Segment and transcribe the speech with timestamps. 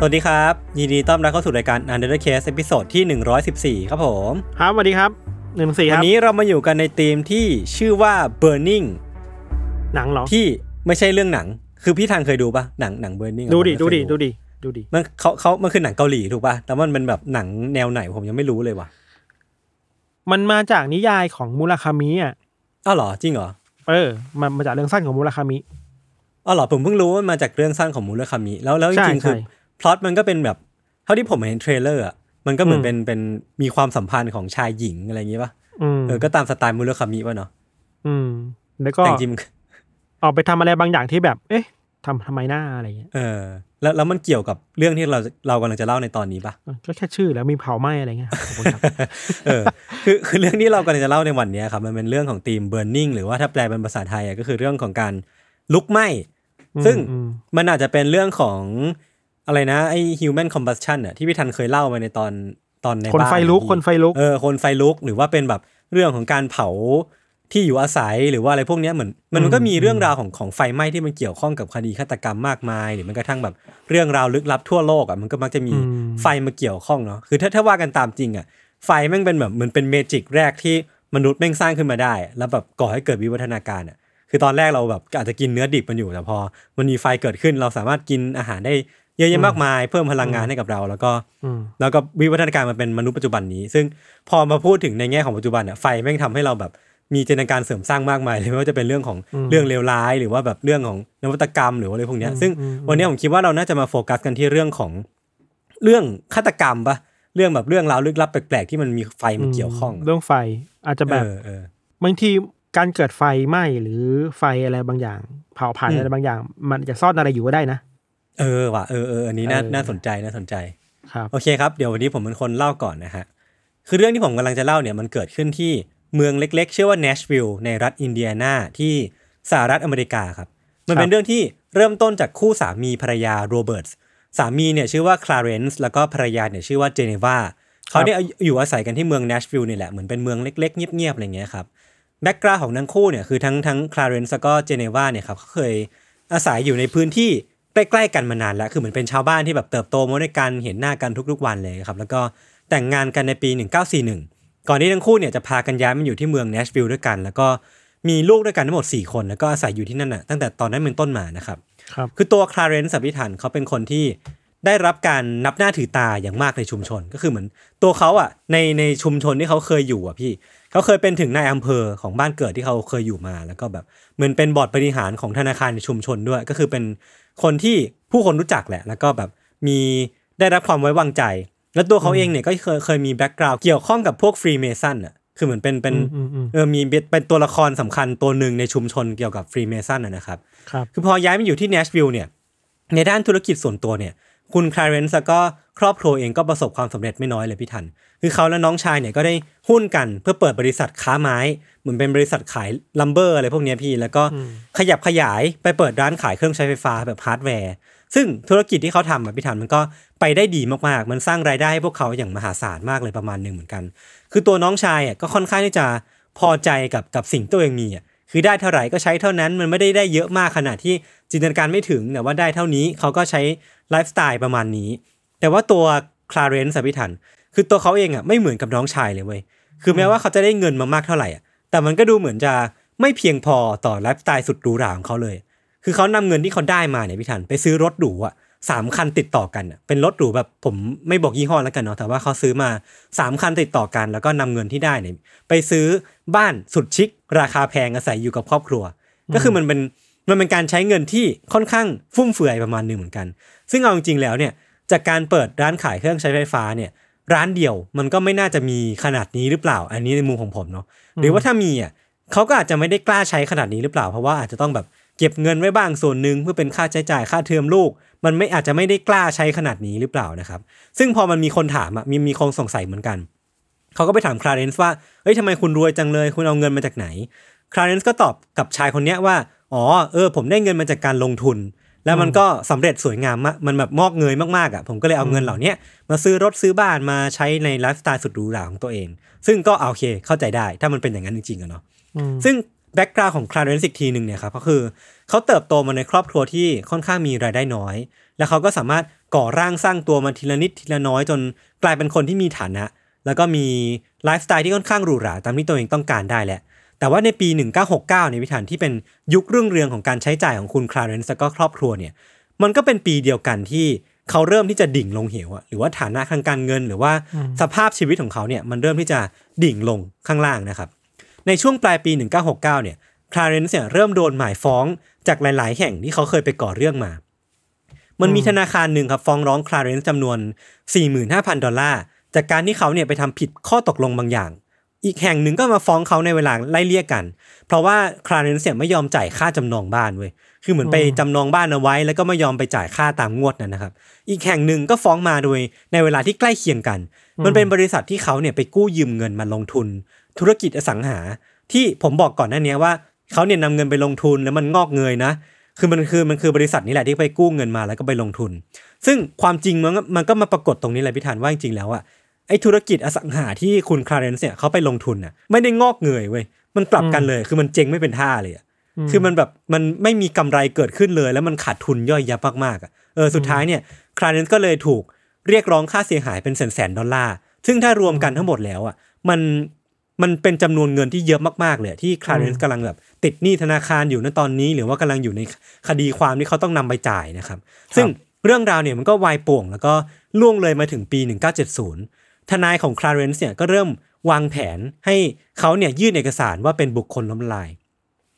[0.00, 5.10] สวัสดีครับ ยินดีต้อนรับเข้าสู่รายการ Untitled Case ตอนที่ 114 ครับผม ครับสวัสดีครับ
[5.56, 7.46] หนึ่งสี่ควันรับนี้เรามาอยู่กันในธีมที่
[7.76, 8.86] ชื่อว่า Burning
[9.94, 10.44] หนังเหรอ ที่
[10.86, 11.46] ไม่ใช่เรื่องหนัง
[11.82, 14.30] คือพี่ทางเคยดูปะหนังหนัง Burning ดูดิ ผมดูไม่เคยดิดูดิ
[14.64, 18.86] ดูดิ มันเขาเขามันคือหนังเกาหลีถูกปะแต่ว่ามันเป็นแบบหนังแนวไหนผมยังไม่รู้เลยว่ะ
[20.30, 22.32] มันมาจากนิยายของมูราคามิอะ
[22.86, 23.48] อ้าวเหรอจริงเหรอ
[23.88, 24.08] เออ
[24.40, 25.58] มันมาจากเรื่องสั้นของมูราคามิ
[26.46, 29.40] อ๋อเหรอผมเพิ่งรู้ว่ามันมาจากเรื่องสั้นของมูราคามิแล้วแล้วใช่จริงๆคือใช่
[29.80, 30.56] พล็อตมันก็เป็นแบบ
[31.04, 32.14] เท่าที่ผมเห็น trailer อะ
[32.46, 33.20] มันก็เหมือนอืมเป็นเป็น
[33.62, 35.50] มีความสัมพันธ์ของชายหญิงอะไรอย่างงี้ป่ะ
[35.82, 37.48] อืมเออก็ตามสไตล์มูราคามิป่ะเนาะ
[38.06, 38.28] อืม
[38.82, 39.40] แล้วก็แต่จริงๆมัน
[40.22, 41.64] ออกไปทำอะไรบางอย่างที่แบบ เอ๊ะ
[42.06, 43.40] ทำทำไมหน้าอะไรเงี้ยเออ
[43.82, 45.18] แล้วแล้วมันเกี่ยวกับเรื่องที่เรา
[45.48, 48.80] เรากำลังจะเล่าในตอนนี้ป่ะเออก็แค่ชื่อแล้วมีเผาไหม้อะไรเงี้ยขอบคุณครับ
[49.46, 49.62] เออ
[50.04, 55.12] คือคือเรื่องที่เรากำลังจะเล่าในวันเนี้ยครับ มันเป็นเรื่องของ theme burning หรือว่าถ้าแปลเป็นภาษาไทยอะก็คือเรื่องของการ
[55.74, 56.06] ลุกไหม้
[56.84, 58.60] ซึ่งอืมมันอาจจะเป็นเรื่องของ
[59.46, 62.32] อะไรนะไอ้ human combustion อะที่พี่ทันเคยเล่ามาในตอน
[62.84, 65.60] ตอนในคนบ้านไฟลุกอะคนไฟลุกเออคนไฟลุกหรือว่าเป็นแบบ
[65.92, 66.68] เรื่องของการเผา
[67.52, 73.54] ที่อยู่อาศัยหรือว่าอะไรพวกเนี้ยเหมือนมันก็มีเรื่องราวของของไฟไหม้ที่มันเกี่ยวข้องกับคดีฆาตกรรมมากมาย หรือแมันกระทั่งแบบ
[73.90, 78.46] เรื่องราวลึกลับทั่วโลกอะมันก็มักจะมีอืมไฟมาเกี่ยวข้องเนาะคือถ้าถ้าว่ากันตามจริงอะ
[78.86, 80.74] ไฟแม่งเป็นแบบเหมือนเป็นเมจิกแรกที่
[81.14, 83.96] มนุษย์แม่งสร้างขึ้นมาได้ แล้วแบบก่อให้เกิดวิวัฒนาการอะ
[84.30, 86.38] คือตอนแรกเราแบบอาจจะกินเนื้อดิบมันอยู่แต่พอ
[86.76, 88.74] มันมีไฟเกิดขึ้นเราสามารถกินอาหารได้
[89.18, 91.10] เยอะแยะมากมายเพิ่มพลังงานให้กับเรา แล้วก็
[91.44, 93.84] อืมแล้วก็วิวัฒนาการมาเป็นมนุษย์ปัจจุบันนี้ ซึ่ง
[94.28, 96.72] พอมาพูดถึงในแง่ของปัจจุบันอะไฟแม่งทำให้เราแบบ
[97.14, 104.90] มีจินตนาการเสริมสร้างมากมายเลยไม่ว่าจะเป็นเรื่องของอืมเรื่องเลวร้าย หรือว่าแบบเรื่องของนวัตกรรมหรือว่าอะไรพวกเนี้ยอืมซึ่งอืมวันนี้ผมคิดว่าเราน่าจะมาโฟกัสกันที่เรื่องของ
[105.84, 106.04] เรื่อง
[106.34, 106.96] ฆาตกรรมปะ
[107.36, 110.32] เรื่องแบบเรื่องราวลึกลับแปลกๆที่มันมีไฟมาเกี่ยวข้องอะเรื่องไฟ
[110.86, 111.62] อาจจะแบบเออเออ
[112.04, 112.30] บางที
[112.76, 114.02] การเกิดไฟไหม้หรือ
[114.38, 115.20] ไฟอะไรบางอย่าง
[115.54, 116.38] เผาผ่านอืมอะไรบางอย่าง
[116.70, 117.78] มันจะซ่อนอะไรอยู่ก็ได้นะ
[118.38, 120.54] เออว่ะเออเอออันนี้น่าเออน่าสนใจน่าสนใจ
[121.12, 123.24] ครับโอเคครับเดี๋ยววันนี้ผมเป็นคนเล่าก่อนนะฮะ
[123.88, 125.72] คือเรื่องที่ผมกำลังจะเล่าเนี่ยมันเกิดขึ้นที่
[126.14, 128.94] เมืองเล็กๆ ชื่อว่า Nashville ในรัฐอินเดียนาที่
[129.50, 130.48] สหรัฐอเมริกาครับ
[130.88, 131.42] มันเป็นเรื่องที่
[131.76, 133.94] เริ่มต้นจากคู่สามีภรรยาโรเบิร์ตส์
[134.38, 137.36] สามีเนี่ยชื่อว่าคลาเรนซ์แล้วก็ภรรยาเนี่ยชื่อว่าเจเนวา
[137.90, 138.12] เขาได้
[138.44, 141.66] อยู่อาศัยกันที่เมือง Nashville นี่แหละเหมือนเป็นเมืองเล็ก ๆ เงียบๆอะไรเงี้ยครับ
[142.22, 145.74] background ของทั้งคู่เนี่ยคือทั้งทั้งคลาเรนซ์แล้วก็เจเนวาเนี่ยครับเขาเคย
[146.32, 147.30] อาศัยอยู่ในพื้นที่
[147.76, 152.20] ใกล้ๆกันมานานแล้ว คือเหมือนเป็นชาวบ้านที่แบบเติบโตมาด้วยกันเห็นหน้ากันทุกๆวันเลยครับ แล้วก็
[152.70, 153.50] แต่งงานกันในปี
[154.08, 157.46] 1941 ก่อนที่ทั้งคู่เนี่ยจะพากันย้ายมาอยู่ที่เมืองเนชวิลล์ด้วยกัน แล้วก็
[158.08, 161.58] มีลูกด้วยกันทั้งหมด 4 คน แล้วก็อาศัยอยู่ที่นั่นน่ะตั้งแต่ตอนนั้นเป็นต้นมานะครับ
[161.94, 164.04] ครับคือตัวคลาเรนซ์ครับพี่ธัญเขาเป็นคนที่
[164.66, 167.46] ได้รับการนับหน้าถือตาอย่างมากในชุมชนก็คือเหมือน
[167.82, 170.32] ตัวเขาอะในในชุมชนที่เขาเคยอยู่อะพี่
[170.70, 173.84] เขาเคยเป็นถึงนายอำเภอของบ้านเกิดที่เขาเคยอยู่มา แล้วก็แบบ
[174.16, 176.84] เหมือนเป็นบอร์ดบริหารของธนาคารในชุมชนด้วย ก็คือเป็น
[177.42, 177.76] คนที่
[178.12, 179.30] ผู้คนรู้จักแหละ แล้วก็แบบ
[179.66, 179.78] มี
[180.38, 181.22] ได้รับความไว้วางใจ
[181.74, 186.80] แล้วตัวเขาเองเนี่ยก็เคยเคยมี background เกี่ยวข้องกับพวกฟรีเมซันอะคือเหมือนเป็นเป็นอืมอืมอืมเออมี
[187.10, 190.38] เป็นตัวละครสำคัญตัวหนึ่งในชุมชนเกี่ยวกับฟรีเมซันนะครับ
[190.70, 192.26] ครับ คือพอย้ายมาอยู่ที่เนชวิลล์เนี่ย
[192.94, 194.12] ในด้านธุรกิจส่วนตัวเนี่ย
[194.52, 195.38] คุณคลาเรนซ์แล้วก็
[195.78, 197.84] ครอบครัวเองก็ประสบความสำเร็จไม่น้อยเลยพี่ธัญ
[198.20, 199.34] คือเขาและน้องชายเนี่ยก็ได้
[199.68, 201.38] หุ้นกันเพื่อเปิดบริษัทค้าไม้
[201.80, 202.68] เหมือนเป็นบริษัทขาย
[203.00, 204.22] lumber อะไรพวกเนี้ยพี่ แล้วก็
[204.78, 207.72] ขยับขยายไปเปิดร้านขายเครื่องใช้ไฟฟ้าแบบฮาร์ดแวร์
[208.14, 209.80] ซึ่งธุรกิจที่เขาทำอะพี่ธัญมันก็
[210.20, 213.82] ไปได้ดีมากๆ มันสร้างรายได้ให้พวกเขาอย่างมหาศาลมากเลยประมาณหนึ่งเหมือนกัน
[214.32, 215.86] คือตัวน้องชายอะก็ค่อนข้างที่จะ
[216.38, 220.94] พอใจกับกับสิ่งที่ตัวเองมีอะคือได้เท่าไหร่ก็ใช้เท่านั้นมันไม่ได้ได้เยอะมากขนาดที่
[221.30, 223.40] จินตนาการไม่ถึงแต่ว่าได้เท่านี้เขาก็ใช้
[223.90, 224.90] ไลฟ์สไตล์ประมาณนี้
[225.40, 225.84] แต่ว่าตัว
[226.32, 227.10] คลาเรนซ์สัพิทัน
[227.56, 229.40] คือตัวเขาเองอะไม่เหมือนกับน้องชายเลยเว้ย
[229.82, 232.52] คือแม้ว่าเขาจะได้เงินมามากเท่าไหร่อะแต่มันก็ดูเหมือนจะ
[233.00, 233.56] ไม่เพียงพอ
[233.86, 235.36] ต่อไลฟ์สไตล์สุดหรูหราของเขาเลย
[235.84, 238.34] คือเขานำเงินที่เขาได้มาเนี่ยพี่ทันไปซื้อรถหรูอะ
[238.70, 240.74] สามคันติดต่อกันเป็นรถหรูแบบผม
[241.08, 242.68] ไม่บอกยี่ห้อแล้วกันเนาะแต่ว่าเขาซื้อมา
[243.18, 245.14] สามคันติดต่อกัน แล้วก็นำเงินที่ได้เนี่ย
[245.48, 245.86] ไปซื้อ
[246.36, 247.08] บ้านสุดชิค
[247.38, 248.82] ราคาแพงอาศัยอยู่กับครอบครัว
[249.34, 249.80] ก็คือมันเป็น
[250.28, 253.26] มันเป็นการใช้เงินที่ค่อนข้างฟุ่มเฟือยประมาณหนึ่งเหมือนกัน
[253.70, 254.52] ซึ่งเอาจริงๆแล้วเนี่ย
[254.90, 256.90] จากการเปิดร้านขายเครื่องใช้ไฟฟ้าเนี่ย
[257.34, 260.84] ร้านเดียวมันก็ไม่น่าจะมีขนาดนี้หรือเปล่า อันนี้ในมุมของผมเนาะ
[261.20, 261.92] หรือว่าถ้ามีอะ
[262.32, 264.86] เขาก็อาจจะไม่ได้กล้าใช้ขนาดนี้หรือเปล่า เพราะว่าอาจจะต้องแบบ
[265.18, 267.90] เก็บเงินไว้บ้างส่วนหนึ่งเพื่อเป็นค่าใช้จ่ายค่าเทอมลูก
[268.24, 270.60] มันไม่อาจจะไม่ได้กล้าใช้ขนาดนี้หรือเปล่านะครับ
[270.98, 273.18] ซึ่งพอมันมีคนถามอะมีมีคนสงสัยเหมือนกัน
[273.94, 274.90] เขาก็ไปถามคลาเรนซ์ว่า
[275.22, 277.06] เฮ้ยทำไมคุณรวยจังเลยคุณเอาเงินมาจากไหน
[277.74, 279.36] คลาเรนซ์ก็ตอบกับชายคนเนี้ยว่า
[279.72, 279.82] อ๋อ
[280.12, 281.58] เออผมได้เงินมาจากการลงทุน
[282.06, 285.74] แล้วมันก็สำเร็จสวยงามมากมันแบบงอกเงยมากๆอะผมก็เลยเอาเงินเหล่าเนี้ย
[286.10, 289.08] มาซื้อรถซื้อบ้านมาใช้ในไลฟ์สไตล์สุดหรูหราของตัวเอง
[289.46, 291.82] ซึ่งก็โอเคเข้าใจได้ถ้ามันเป็นอย่างนั้นจริงๆอะเนาะ
[292.16, 292.54] อืมซึ่ง
[292.94, 294.80] background ของคลาเรนซ์อีกทีหนึ่งเนี่ยครับก็คือ
[295.28, 297.96] เขาเติบโตมาในครอบครัวที่ค่อนข้างมีรายได้น้อย
[298.38, 299.04] แล้วเขาก็สามารถ
[299.34, 301.40] ก่อร่างสร้างตัวมาทีละนิดทีละน้อยจน
[301.82, 302.84] กลายเป็นคนที่มีฐานะ
[303.26, 303.66] แล้วก็มี
[304.24, 306.60] ไลฟ์สไตล์ที่ค่อนข้างหรูหราตามที่ตัวเองต้องการได้แหละ
[306.98, 307.48] แต่ว่าในปี
[307.90, 308.92] 1969ในวิถีที่เป็น
[309.34, 312.12] ยุครุ่งเรืองของการใช้จ่ายของคุณคลาเรนซ์แล้วก็ครอบครัวเนี่ย
[312.62, 313.86] มันก็เป็นปีเดียวกันที่
[314.30, 317.12] เขาเริ่มที่จะดิ่งลงเหวอะหรือว่าฐานะทางการเงิน หรือว่า
[317.60, 319.18] สภาพชีวิตของเขาเนี่ยมันเริ่มที่จะ
[319.64, 320.88] ดิ่งลงข้างล่างนะครับ
[321.46, 322.12] ในช่วงปลายปี
[322.42, 322.96] 1969เนี่ย
[323.32, 324.84] คลาเรนซ์เนี่ยเริ่มโดนหมายฟ้อง
[325.28, 327.12] จากหลาย ๆ แห่งที่เขาเคยไปก่อเรื่องมา
[328.20, 330.38] มันมีธนาคารหนึ่งครับฟ้องร้องคลาเรนซ์จำนวน
[331.02, 332.00] 45,000 ดอลลาร์
[332.34, 334.50] จากการที่เขาเนี่ยไปทำผิดข้อตกลงบางอย่าง
[335.06, 337.24] อีกแห่งหนึ่งก็มาฟ้องเขาในเวลาไล่เลี่ยกัน
[337.68, 340.30] เพราะว่าคลาเรนซ์เนี่ยไม่ยอมจ่ายค่าจำนองบ้านเว้ย
[340.64, 343.92] คือเหมือนไปจำนองบ้านเอาไว้ แล้วก็ไม่ยอมไปจ่ายค่าตามงวดนั้นนะครับ
[344.30, 345.58] อีกแห่งหนึ่งก็ฟ้องมาโดย
[345.92, 346.98] ในเวลาที่ใกล้เคียงกัน
[347.44, 349.86] มันเป็นบริษัทที่เขาเนี่ยไปกู้ยืมเงินมาลงทุน
[350.38, 351.18] ธุรกิจอสังหา
[351.72, 352.92] ที่ผมบอกก่อนหน้านี้ว่า
[353.32, 355.32] เขาเนี่ยนำเงินไปลงทุนแล้วมันงอกเงยนะ
[355.78, 358.50] คือมันคือมันคือบริษัทนี้แหละที่ไปกู้เงินมาแล้วก็ไปลงทุน
[359.06, 362.02] ซึ่งความจริงมันก็มันก็มาปรากฏตรงนี้เลยพี่ธันว่าจริงๆแล้วอะ
[362.48, 366.44] ไอ้ธุรกิจอสังหาที่คุณคลาเรนซ์เนี่ยเขาไปลงทุนน่ะไม่ได้งอกเงยเว้ย
[366.76, 368.64] มันกลับกันเลย คือมันเจ๊งไม่เป็นท่าเลยอะ
[369.10, 373.80] คือมันแบบมันไม่มีกำไรเกิดขึ้นเลย แล้วมันขาดทุนย่อยยับมากๆอะเออสุดท้ายเนี่ย
[374.18, 375.02] คลาเรนซ์ก็เลยถูก
[375.48, 377.34] เรียกร้องค่าเสียหายเป็นแสนๆดอลลาร์
[377.66, 378.94] ซึ่งถ้ารวมกันทั้งหมดแล้วอะ
[379.28, 379.40] มัน
[380.22, 385.40] มันเป็นจำนวนเงินที่เยอะมากๆเลยที่คลาเรนซ์กำลังแบบติดหนี้ธนาคารอยู่ณตอนนี้ หรือว่ากำลังอยู่ใน
[385.88, 387.58] คดีความที่เขาต้องนำไปจ่ายนะครับ
[387.96, 388.06] ซึ่ง
[388.44, 389.92] เรื่องราวเนี่ยมันก็วายป่วง แล้วก็
[390.40, 393.88] ล่วงเลยมาถึงปี 1970 ทนายของคลาเรนซ์เนี่ยก็เริ่ม
[394.30, 395.16] วางแผนให้
[395.58, 397.68] เขาเนี่ยยื่นเอกสารว่าเป็นบุคคลล้มละลาย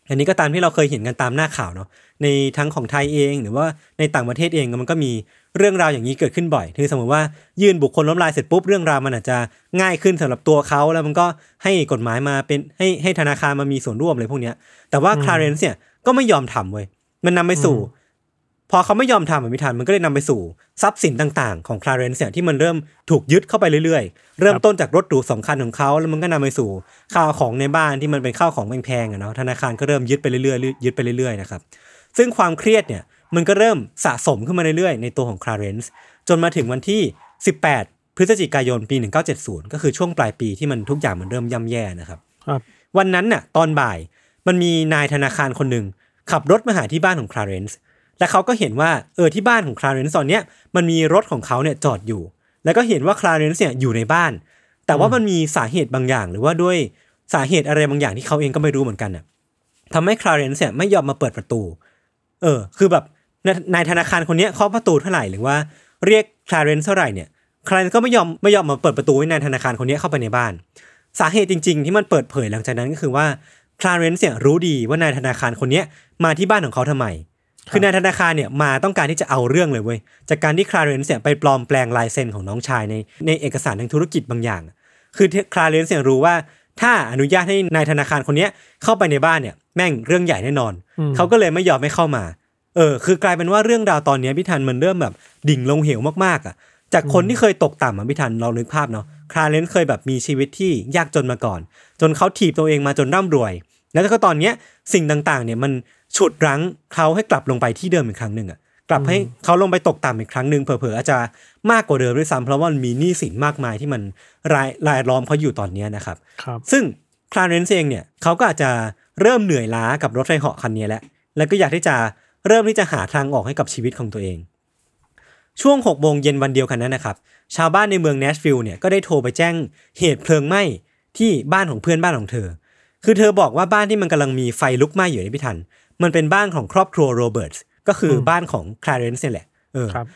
[0.09, 1.89] อันนี้ก็ตามที่เราเคยเห็นกันตามหน้าข่าวเนาะ
[2.23, 2.27] ใน
[2.57, 3.67] ทั้งของไทยเองหรือว่า
[3.99, 5.11] ในต่างประเทศเองมันก็มี
[5.59, 7.23] เรื่องราวอย่างนี้เกิดขึ้นบ่อยคือสมมติว่า
[7.63, 9.37] ยื่นบุคคลล้มละลายเสร็จปุ๊บเรื่องราวมันอาจจะ
[9.81, 11.27] ง่ายขึ้นสำหรับตัวเขาแล้วมันก็
[11.63, 14.55] ให้กฎหมายมาเป็นให้ให้ธนาคารมามีส่วนร่วมอะไรพวกเนี้ย
[14.91, 15.77] แต่ว่าคลาเรนซ์เนี่ย
[16.07, 16.87] ก็ไม่ยอมทำเว้ย
[17.25, 17.77] มันนำไปสู่
[18.71, 20.41] พอเขาไม่ยอมทำแบบพี่ทันมันก็เลยนำไปสู่
[20.83, 22.77] ทรัพย์สินต่างๆ ของคลาเรนซ์เนี่ยที่มันเริ่ม
[23.11, 26.69] ถูกยึดเข้าไปเรื่อยๆ เริ่มต้นจากรถหรูสองคันของเขาแล้วมันก็นำไปสู่
[27.15, 31.61] ข้าวของในบ้านที่มันเป็นข้าวของแพงๆอะเนาะธนาคารก็เริ่มยึดไปเรื่อยๆยึดไปเรื่อยๆนะครับ
[32.17, 33.03] ซึ่งความเครียดเนี่ย
[33.35, 35.91] มันก็เริ่มสะสมขึ้นมาเรื่อยๆในตัวของคลาเรนซ์
[36.29, 37.03] จนมาถึงวันที่
[37.59, 38.97] 18 พฤศจิกายนปี
[39.35, 42.61] 1970 ก็คือช่วงปลายปีที่มันทุกอย่างมันเริ่มย่ำแย่นะครับครับ
[42.99, 43.99] วันนั้นน่ะตอนบ่าย
[44.47, 45.87] มันมีนายธนาคารคนหนึ่ง
[46.31, 47.79] ขับรถมาหาที่บ้านของคลาเรนซ์
[48.19, 50.43] และเขาก็เห็นว่าเออที่บ้านของคลาเรนซ์ตอนเนี้ย
[50.77, 52.23] มันมีรถของเขาเนี่ยจอดอยู่
[52.65, 54.33] แล้วก็เห็นว่าคลาเรนซ์เนี่ยอยู่ในบ้าน
[54.87, 56.77] แต่ว่ามันมีสาเหตุบางอย่าง หรือว่าด้วย
[57.35, 59.25] สาเหตุอะไรบางอย่างที่เขาเองก็ไม่รู้เหมือนกันน่ะ
[59.95, 61.61] ทำให้คลาเรนซ์เนี่ยไม่ยอมมาเปิดประตู
[62.43, 63.05] เออ คือแบบ
[63.75, 65.57] นายธนาคารคนนี้เคาะประตูเท่าไหร่หรือว่า
[66.07, 67.29] เรียกคลาเรนซ์เท่าไหร่เนี่ย
[67.69, 70.53] คลาเรนซ์ก็ไม่ยอมไม่ยอมมาเปิดประตูให้นายธนาคารคนนี้เข้าไปในบ้าน
[71.21, 73.27] สาเหตุจริง ๆ ที่มันเปิดเผยหลังจากนั้นก็คือว่า
[73.81, 75.83] คลาเรนซ์เนี่ยรู้ดีว่านายธนาคารคนนี้
[76.25, 77.07] มาที่บ้านของเขาทำไม
[77.71, 79.99] คือนายธนาคารเนี่ยมาต้องการที่จะเอาเรื่องเลยเว้ย
[80.29, 82.95] จากการที่คลาเรนซ์เนี่ยไปปลอมแปลงลายเซ็นของน้องชายใน
[83.27, 84.63] ในเอกสารทางธุรกิจบางอย่าง
[85.17, 86.35] คือคลาเรนซ์เนี่ยรู้ว่า
[86.81, 88.51] ถ้าอนุญาตให้นายธนาคารคนเนี้ย
[88.85, 90.73] เข้าไปในบ้านเนี่ยแม่งเรื่องใหญ่แน่นอน
[91.17, 92.25] เขาก็เลยไม่ยอมให้เข้ามา
[92.77, 95.15] เออ คือกลายเป็นว่าเรื่องราวตอนเนี้ยพี่ทันมันเริ่มแบบ
[95.49, 96.55] ดิ่งลงเหวมากๆอะ
[96.95, 101.61] จากคนที่เคยตกต่ำอะพี่ทันเรานึกภาพเนาะ คลาเรนซ์เคยแบบมีชีวิตที่ยากจนมาก่อน
[102.01, 103.53] จนเขาถีบตัวเองมาจนร่ำรวย
[103.93, 104.53] แล้วก็ตอนเนี้ย
[104.93, 105.73] สิ่งต่างๆ เนี่ยมัน
[106.17, 106.61] ฉุดรั้ง
[106.95, 108.59] เขาให้กลับลงไปที่เดิมอีกครั้งหนึ่งอะ
[108.91, 111.19] กลับให้เขาลงไปตกต่ำอีกครั้งหนึ่งเผลอๆอาจจะ
[111.71, 114.03] มากกว่าเดิมด้วยซ้ำเพราะว่ามันมีหนี้สินมากมายที่มัน
[114.55, 116.83] รายรายล้อมเขาอยู่ตอนเนี้ยนะครับครับซึ่ง
[117.33, 118.71] คลาเรนซ์เองเนี่ยเขาก็อาจจะ
[119.21, 121.03] เริ่มเหนื่อยล้ากับรถไฟเหาะคันนี้แล้ว
[121.37, 121.95] แล้วก็อยากที่จะ
[122.47, 124.39] เริ่มที่จะหาทางออกให้กับชีวิตของตัวเอง
[125.61, 127.17] ช่วง6โมงเย็นวันเดียวกันนั้นนะครับ
[127.57, 129.55] ชาวบ้านในเมืองเนชวิลล์เนี่ยก็ได้โทรไปแจ้ง
[129.99, 130.63] เหตุเพลิงไหม้
[131.19, 132.49] ที่บ้านของเพื่อนบ้านของเธอ
[133.05, 135.57] คือเธอบอกว่าบ้านที่มันกำลังมีไฟลุกไหม้อยู่เนี่ยพี่ทัน
[136.03, 140.07] มันเป็นบ้านของครอบครัวโรเบิร์ตส์ก็คือบ้านของคลาเรนซ์เนี่ยแหละเอออครับ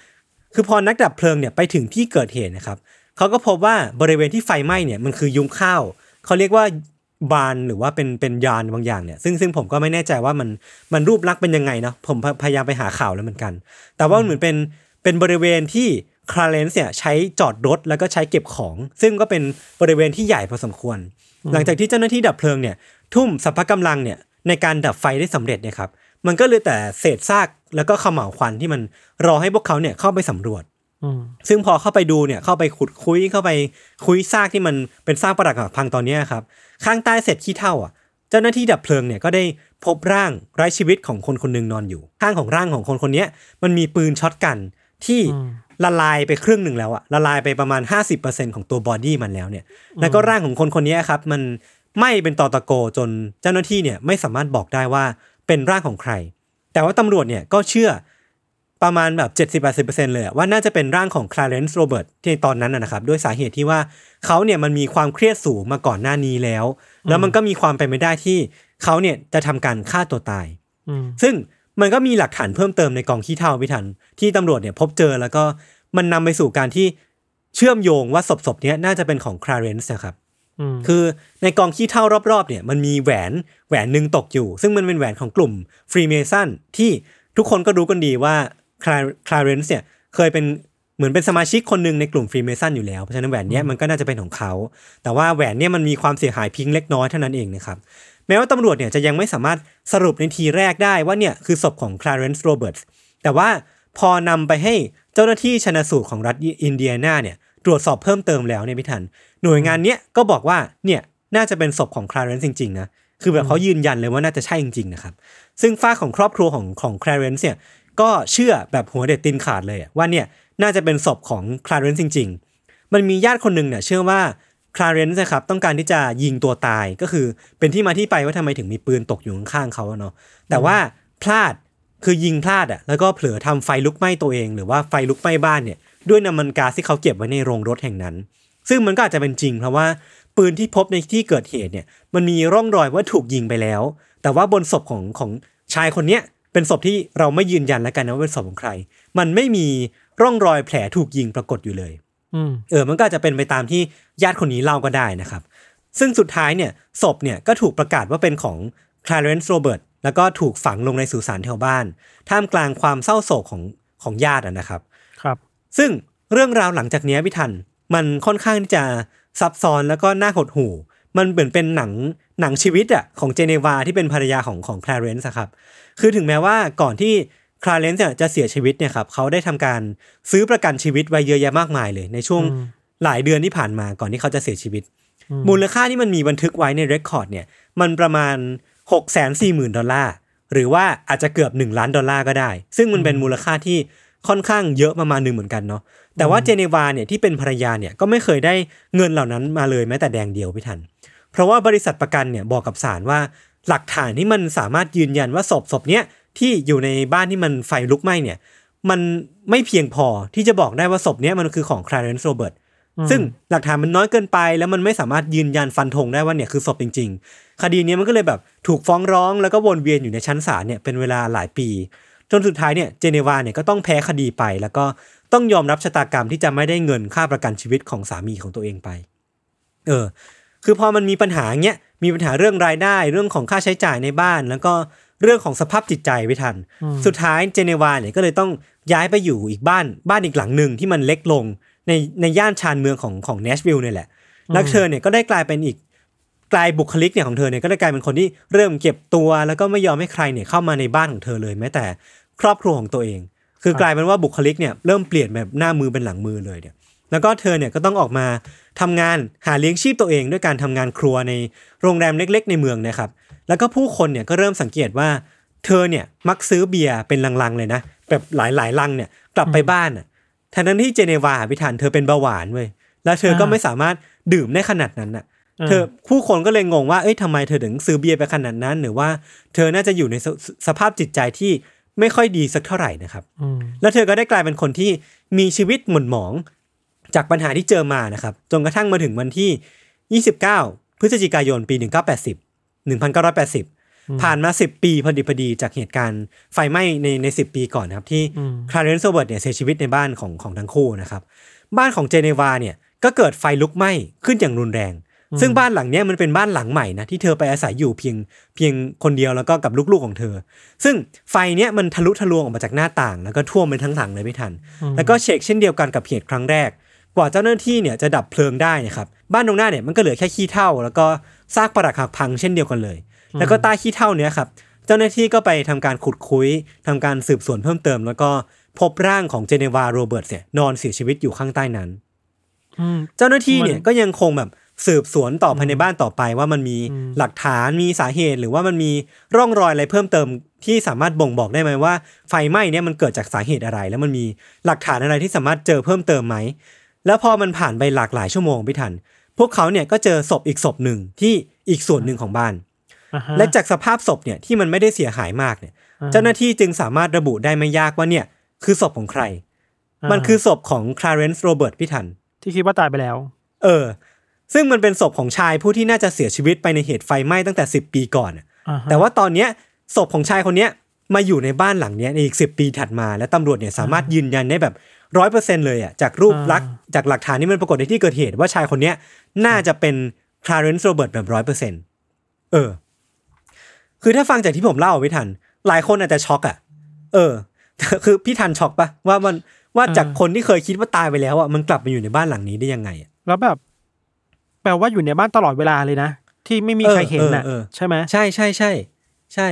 [0.55, 2.79] คือพอนักดับเพลิงเนี่ยไปถึงที่เกิดเหตุนะครับ
[3.17, 5.83] เขาก็พบว่าบริเวณที่ไฟไหม้เนี่ยมันคือยุ้งข้าว
[6.25, 6.65] เขาเรียกว่า
[7.33, 10.49] barn หรือว่าเป็นเป็นยานบางอย่างเนี่ย ซึ่งซึ่งผมก็ไม่แน่ใจว่ามัน
[10.93, 13.53] มันรูปลักษณ์เป็นยังไงเนาะผมพยายามไปหาข่าวแล้วเหมือนกัน
[13.97, 14.57] แต่ว่ามันเหมือนเป็น
[15.03, 15.89] เป็นบริเวณที่
[16.33, 19.43] คลาเรนซ์เนี่ยใช้จอดรถแล้วก็ใช้เก็บของ ซึ่งก็เป็น
[19.81, 20.99] บริเวณที่ใหญ่พอสมควร
[21.53, 22.77] หลังจากที่เจ้าหน้าที่ดับเพลิงเนี่ย
[23.15, 24.19] ทุ่มสรรพกำลังเนี่ย
[24.49, 25.91] ในการดับไฟได้สำเร็จเนี่ยครับ
[26.27, 28.81] มันก็เหลยแต่เศษซากแล้วก็เขม่าวควันที่มัน
[29.27, 30.63] รอให้พวกเขาเนี่ยเข้าไปสำรวจ
[31.05, 33.51] อืมซึ่งพอเข้าไปดูเนี่ยเข้าไปขุดคุยเข้าไป
[34.07, 36.43] คุยซากที่มันเป็นซากปรักหักพังตอนเนี้ยครับ
[36.85, 37.93] ข้างใต้เศษขี้เถ้าอะ
[38.31, 39.45] เจ้าหน้าที่ดับเพลิงเนี่ยก็ได้
[39.85, 43.29] พบร่างไร้ชีวิตของคนคนหนึ่งนอนอยู่ ข้างของร่างของคนคนเนี้ย
[43.63, 44.59] มันมีปืน shotgun
[45.07, 45.21] ที่
[45.85, 47.83] ละลายไปครึ่งหนึ่งแล้วอะละลายไปประมาณ
[48.19, 49.65] 50%ของตัว body มันแล้วเนี่ย
[50.01, 51.41] แล้วก็ร่างของคนคนเนี้ยครับ มัน
[51.99, 53.09] ไหม้เป็นตอตะโกจน
[53.43, 55.05] เจ้าหน้าที่เนี่ยไม่สามารถบอกได้ว่า
[55.47, 56.13] เป็นร่างของใคร
[56.73, 57.91] แต่ว่าตำรวจเนี่ยก็เชื่อ
[58.83, 59.31] ประมาณแบบ
[59.73, 63.81] 70-80%เลยอะว่าน่าจะเป็นร่างของคลาเรนซ์โรเบิร์ตที่ตอนนั้นนะนะครับด้วยสาเหตุที่ว่า
[64.27, 66.65] เขาเนี่ยมันมีความเครียดสูงมาก่อนหน้านี้แล้ว
[67.09, 68.39] แล้วมันก็มีความเป็นไปได้ที่
[68.85, 70.47] เขาเนี่ยจะทำการฆ่าตัวตาย
[70.89, 71.35] อืมซึ่ง
[71.81, 73.85] มันก็มีหลักฐานเพิ่มเติมในกองขี้เถ้าพี่ทัน
[74.21, 75.45] ที่ตำรวจเนี่ยพบเจอแล้วก็
[75.97, 76.87] มันนำไปสู่การที่
[77.57, 80.22] เชื่อมโยงว่าศพศพๆเนี้ยน่าจะเป็นของคลาเรนซ์นะครับอืม
[80.87, 81.03] คือ
[81.43, 83.33] ในกองขี้เถ้ารอบๆเนี่ยมันมีแหวน
[83.69, 85.53] แหวนหนึ่งตกอยู่ ซึ่งมันเป็นแหวนของกลุ่ม
[85.93, 86.91] Freemason ที่
[87.37, 88.35] ทุกคนก็รู้กันดีว่า
[89.29, 89.83] คลาเรนซ์เนี่ย
[90.15, 90.45] เคยเป็น
[90.97, 94.53] เหมือนเป็นสมาชิกคนหนึ่งในกลุ่ม Freemason อยู่แล้ว เพราะฉะนั้นแหวนเนี้ยมันก็น่าจะเป็นของเขา
[95.03, 97.79] แต่ว่าแหวนเนี่ยมันมีความเสียหายเพียงเล็กน้อยเท่านั้นเองนะครับ
[98.29, 99.59] แม้ว่าตำรวจเนี่ยจะยังไม่สามารถ
[99.93, 102.85] สรุปในทีแรกได้ว่าเนี่ยคือศพของคลาเรนซ์โรเบิร์ตส์
[103.23, 103.49] แต่ว่า
[103.99, 104.75] พอนำไปให้
[105.15, 109.03] เจ้าหน้าที่ชันสูตรของรัฐอินเดียนาเนี่ย ตรวจสอบเพิ่มเติมแล้วเนี่ยพี่ทัน
[109.43, 111.01] หน่วยงานเนี้ยก็บอกว่าเนี่ย
[111.37, 112.89] น่าจะเป็นศพของคลาเรนซ์จริงๆนะ
[113.23, 115.15] คือแบบเขายืนยันเลยว่าน่าจะใช่จริงๆนะครับ
[115.63, 117.57] ซึ่งฝั่งของครอบครัวของของคลาเรนซ์เนี่ย
[118.01, 120.27] ก็เชื่อแบบหัวเด็ดตีนขาดเลยว่าเนี่ย
[120.63, 122.29] น่าจะเป็นศพของคลาเรนซ์จริง
[122.63, 124.21] ๆ มันมีญาติคนหนึ่งเนี่ยเชื่อว่า
[124.77, 127.27] คลาเรนซ์นะครับต้องการที่จะยิงตัวตายก็คือ
[127.59, 130.13] เป็นที่มาที่ไปว่าทำไมถึงมีปืนตกอยู่ข้างๆเขาเนาะ
[130.51, 130.77] แต่ว่า
[131.23, 131.55] พลาด
[132.05, 135.79] คือยิงพลาดอะแล้วก็เผลอทำไฟลุกไหม้ตัวเอง หรือว่าไฟลุกไหม้บ้านเนี่ย
[136.11, 138.15] ด้วยน้ำมันก๊าดที่เขาเก็บไว้ในโรงรถแห่งนั้น
[138.69, 139.87] ซึ่งมันก็อาจจะเป็นจริงเพราะว่า
[140.37, 143.83] ปืนที่พบในที่เกิดเหตุเนี่ยมันมีร่องรอยว่าถูกยิงไปแล้ว
[144.23, 145.31] แต่ว่าบนศพของของ
[145.75, 148.71] ชายคนเนี้ยเป็นศพที่เราไม่ยืนยันแล้วกันนะว่าเป็นศพของใคร
[149.19, 149.67] มันไม่มี
[150.23, 151.93] ร่องรอยแผลถูกยิงปรากฏอยู่เลย
[152.35, 153.81] อืมเออ มันก็อาจจะเป็นไปตามที่
[154.23, 155.43] ญาติคนนี้เล่าก็ได้นะครับ
[155.99, 156.71] ซึ่งสุดท้ายเนี่ย
[157.03, 158.59] ศพเนี่ยก็ถูกประกาศว่าเป็นของ
[159.07, 161.85] คลาเรนซ์โรเบิร์ตแล้วก็ถูกฝังลงในสุสานแถวบ้าน
[162.29, 163.63] ท่ามกลางความเศร้าโศกของ
[164.03, 164.92] ของญาติอะนะครับครับ
[165.79, 165.91] ซึ่ง
[166.33, 167.51] เรื่องราวหลังจากเนี้ยพี่ทัน
[167.95, 168.85] มันค่อนข้างที่จะ
[169.41, 170.73] ซับซ้อนแล้วก็น่าหดหู่
[171.17, 171.91] มันเหมือนเป็นหนัง
[172.41, 175.49] หนังชีวิตอะของเจเนวาที่เป็นภรรยาของของคลาเรนซ์ครับ
[176.01, 177.13] คือถึงแม้ว่าก่อนที่
[177.65, 179.81] คลาเรนซ์เนี่ยจะเสียชีวิตเนี่ยครับเขาได้ทำการ
[180.31, 182.67] ซื้อประกันชีวิตไว้เยอะแยะมากมายเลย ในช่วงอืม
[183.05, 184.83] หลายเดือนที่ผ่านมาก่อนที่เขาจะเสียชีวิต
[185.49, 187.47] มูลค่าที่มันมีบันทึกไว้ใน record เนี่ย
[187.81, 188.37] มันประมาณ
[188.91, 190.15] 6 4 0 0 0 0ดอลลาร์
[190.53, 193.79] หรือว่าอาจจะเกือบ 1 ล้านดอลลาร์ก็ได้ ซึ่งมันเป็นมูลค่าที่
[194.29, 195.83] ค่อนข้างเยอะประมาณหนึ่งเหมือนกันเนาะ
[196.19, 198.55] แต่ว่าเจเนวาเนี่ยที่เป็นภรรยาเนี่ยก็ไม่เคยได้
[198.97, 200.79] เงินเหล่านั้นมาเลยแม้แต่แดงเดียวพี่ทัน
[201.33, 203.19] เพราะว่าบริษัทประกันเนี่ยบอกกับศาลว่า
[203.69, 206.03] หลักฐานที่มันสามารถยืนยันว่าศพศพเนี้ย
[206.39, 208.39] ที่อยู่ในบ้านที่มันไฟลุกไหม้เนี่ย
[208.91, 209.01] มัน
[209.51, 212.55] ไม่เพียงพอที่จะบอกได้ว่าศพเนี้ยมันคือของคลาเรนซ์โรเบิร์ต
[213.11, 221.69] ซึ่งหลักฐานมันน้อยเกินไป แล้วมันไม่สามารถยืนยันฟันธงได้ว่าเนี่ยคือศพจริง ๆ คดีเนี้ยมันก็เลยแบบถูกฟ้องร้องแล้วก็วนเวียนอยู่ในชั้นศาลเนี่ยเป็นเวลาหลายปี
[222.33, 224.85] จนสุดท้ายเนี่ยเจเนวาเนี่ยก็ต้องแพ้คดีไป แล้วก็
[225.33, 228.89] ต้องยอมรับชะตากรรมที่จะไม่ได้เงินค่าประกันชีวิตของสามีของตัวเองไป
[229.89, 230.05] เออ
[230.65, 234.73] คือพอมันมีปัญหาเงี้ยมีปัญหาเรื่องรายได้เรื่องของค่าใช้จ่ายในบ้าน แล้วก็
[235.23, 236.57] เรื่องของสภาพจิตใจไม่ทัน
[237.07, 238.51] สุดท้ายเจเนวาเนี่ยก็เลยต้อง
[238.93, 241.45] ย้ายไปอยู่อีกบ้านบ้านอีกหลังหนึ่งที่มันเล็กลง
[241.89, 244.09] ในในย่านชานเมืองของของเนชวิลล์เนี่ยแหละ
[244.53, 245.77] แล้วเธอเนี่ยก็ได้กลายเป็นอีก
[246.53, 251.85] กลายบุคลิกเนี่ยของเธอเนี่ยก็ได้กลายเป็นคนที่เริ่มเก็บตัว แล้วก็ไม่ยอมให้ใครเนี่ยเข้ามาในบ้านของเธอเลยแม้แต่
[252.43, 253.21] ครอบครัวของตัวเอง
[253.63, 256.75] คือกลายเป็นว่าบุคลิกเนี่ยเริ่มเปลี่ยนแบบหน้ามือเป็นหลังมือเลยเนี่ย
[257.11, 258.27] แล้วก็เธอเนี่ยก็ต้องออกมา
[258.81, 261.33] ทำงานหาเลี้ยงชีพตัวเอง ด้วยการทำงานครัวใน
[261.83, 263.11] โรงแรมเล็ก ๆ ในเมืองนะครับ
[263.49, 265.09] แล้วก็ผู้คนเนี่ยก็เริ่มสังเกตว่า
[265.67, 270.07] เธอเนี่ยมักซื้อเบียร์เป็นลังๆเลยนะแบบหลายๆลังเนี่ยกลับไปบ้านอะ
[270.55, 272.69] ทั้งนั้นที่เจเนวาพิธานเธอเป็นเบาหวานเว้ย
[273.05, 273.95] แล้วเธอก็อ่าไม่สามารถ
[274.33, 275.25] ดื่มได้ขนาดนั้นอะ
[275.61, 279.09] อ่าเธอผู้คนก็เลยงงว่าเอ้ยทำไมเธอถึงซื้อเบียร์ไปขนาดนั้น หรือว่า
[279.55, 281.53] เธอน่าจะอยู่ในสสสภาพจิตใจที่
[282.01, 284.91] ไม่ค่อยดีสักเท่าไหร่นะครับอืมแล้วเธอก็ได้กลายเป็นคนที่
[285.39, 286.33] มีชีวิตหม่นหมอง
[287.15, 296.23] จากปัญหาที่เจอมานะครับจนกระทั่งมาถึงวันที่ 29 พฤศจิกายนปี 1980 1980 ผ่านมา 10 ปีพอดีพอดีจากเหตุการณ์
[296.55, 301.23] ไฟไหม้ในในสิปีก่อนนะครับ ที่อืมคลาเรนซ์โรเบิร์ตเนี่ยเสียชีวิตในบ้านของของทั้งคู่นะครับ
[301.79, 303.93] บ้านของเจเนวาเนี่ยก็เกิดไฟลุกไหม้
[304.25, 304.93] ขึ้นอย่างรุนแรง
[305.41, 308.17] ซึ่งบ้านหลังเนี้ยมันเป็นบ้านหลังใหม่นะที่เธอไปอาศัยอยู่เพียง
[308.55, 308.73] เพียง
[309.05, 310.35] คนเดียวแล้วก็กับลูกๆของเธอ
[310.85, 310.95] ซึ่ง
[311.31, 314.53] ไฟเนี้ยมันทะลุทะลวงออกมาจากหน้าต่าง แล้วก็ท่วมไปทั้งหลังเลยไม่ทัน
[314.97, 316.71] แล้วก็เชกเช่นเดียวกันกับเหตุครั้งแรก
[317.17, 321.07] กว่าเจ้าหน้าที่เนี่ยจะดับเพลิงได้เนะครับบ้านตรงหน้าเนี่ยมันก็เหลือแค่ขี้เถ้าแล้วก็
[321.55, 322.99] ซากปรักหักพังเช่นเดียวกันเลย
[323.39, 324.49] แล้วก็ใต้ขี้เถ้าเนี้ยครับ
[324.87, 326.49] เจ้าหน้าที่ก็ไปทำการขุดคุย
[326.87, 328.31] ทำการสืบสวนเพิ่มเติม แล้วก็
[328.79, 331.89] พบร่างของเจเนวาโรเบิร์ตเนี่ยนอนเสียชีวิตอยู่ข้างใต้นั้น
[332.81, 334.51] อืมเจ้าหน้าที่เนี่ยมันก็ยังคงแบบ
[334.87, 338.93] สืบสวนต่อภายในบ้านต่อไปว่ามันมีอืมหลักฐานมีสาเหตุ หรือว่ามันมี
[339.37, 340.27] ร่องรอยอะไรเพิ่มเติม
[340.65, 341.95] ที่สามารถบ่งบอกได้ไหมว่า
[342.29, 344.25] ไฟไหม้เนี่ยมันเกิดจากสาเหตุอะไร แล้วมันมี
[344.67, 346.37] หลักฐานอะไรที่สามารถเจอเพิ่มเติมไหม
[347.07, 348.93] แล้วพอมันผ่านไปหลากหลายชั่วโมงพี่ทัน
[349.39, 351.35] พวกเขาเนี่ยก็เจอศพอีกศพหนึ่งที่
[351.71, 352.55] อีกส่วนหนึ่งของบ้าน
[353.15, 358.25] อ่าฮะและจากสภาพศพเนี่ยที่มันไม่ได้เสียหายมากเนี่ยอ่าเจ้าหน้าที่จึงสามารถระบุได้ไม่ยากว่าเนี่ย
[358.65, 359.23] คือศพของใคร
[360.11, 362.07] มันคือศพของคลาเรนซ์โรเบิร์ตพี่ทัน
[362.43, 363.17] ที่คิดว่าตายไปแล้ว
[363.65, 363.85] เออ
[364.55, 369.49] ซึ่งมันเป็นศพของชายผู้ที่น่าจะเสียชีวิตไปในเหตุไฟไหม้ตั้งแต่ 10 ปีก่อนอะอ่าฮะแต่ว่าตอนเนี้ย
[369.97, 370.71] ศพของชายคนเนี้ย
[371.15, 374.75] มาอยู่ในบ้านหลังเนี้ยในอีก 10 ปีถัดมา และตำรวจเนี่ยสามารถยืนยันได้แบบ
[375.19, 378.95] ร้อยเปอร์เซ็นต์เลยอะจากรูปลักษณ์จากหลักฐานที่มันปรากฏในที่เกิดเหตุว่าชายคนเนี้ย
[379.47, 379.95] น่าจะเป็น
[380.47, 381.73] คลาเรนซ์โรเบิร์ตแบบร้อยเปอร์เซ็นต์
[382.53, 382.69] เออ
[384.03, 385.27] คือถ้าฟังจากที่ผมเล่าไม่ทัน
[385.69, 386.57] หลายคนอาจจะช็อกอะ
[387.15, 387.33] เออ
[388.05, 389.35] คือพี่ทันช็อกปะว่ามัน
[389.77, 393.57] ว่าจากคนที่เคยคิดว่าตายไปแล้วอะมันกลับมาอยู่ในบ้านหลังนี้ได้ยังไงอะแล้วแบบ
[394.63, 396.11] แปลว่าอยู่ในบ้านตลอดเวลาเลยนะ
[396.47, 398.71] ที่ไม่มีเออใครเห็นน่ะเออเออใช่ไหมใช่ใช่ใช่
[399.35, 399.49] ใช่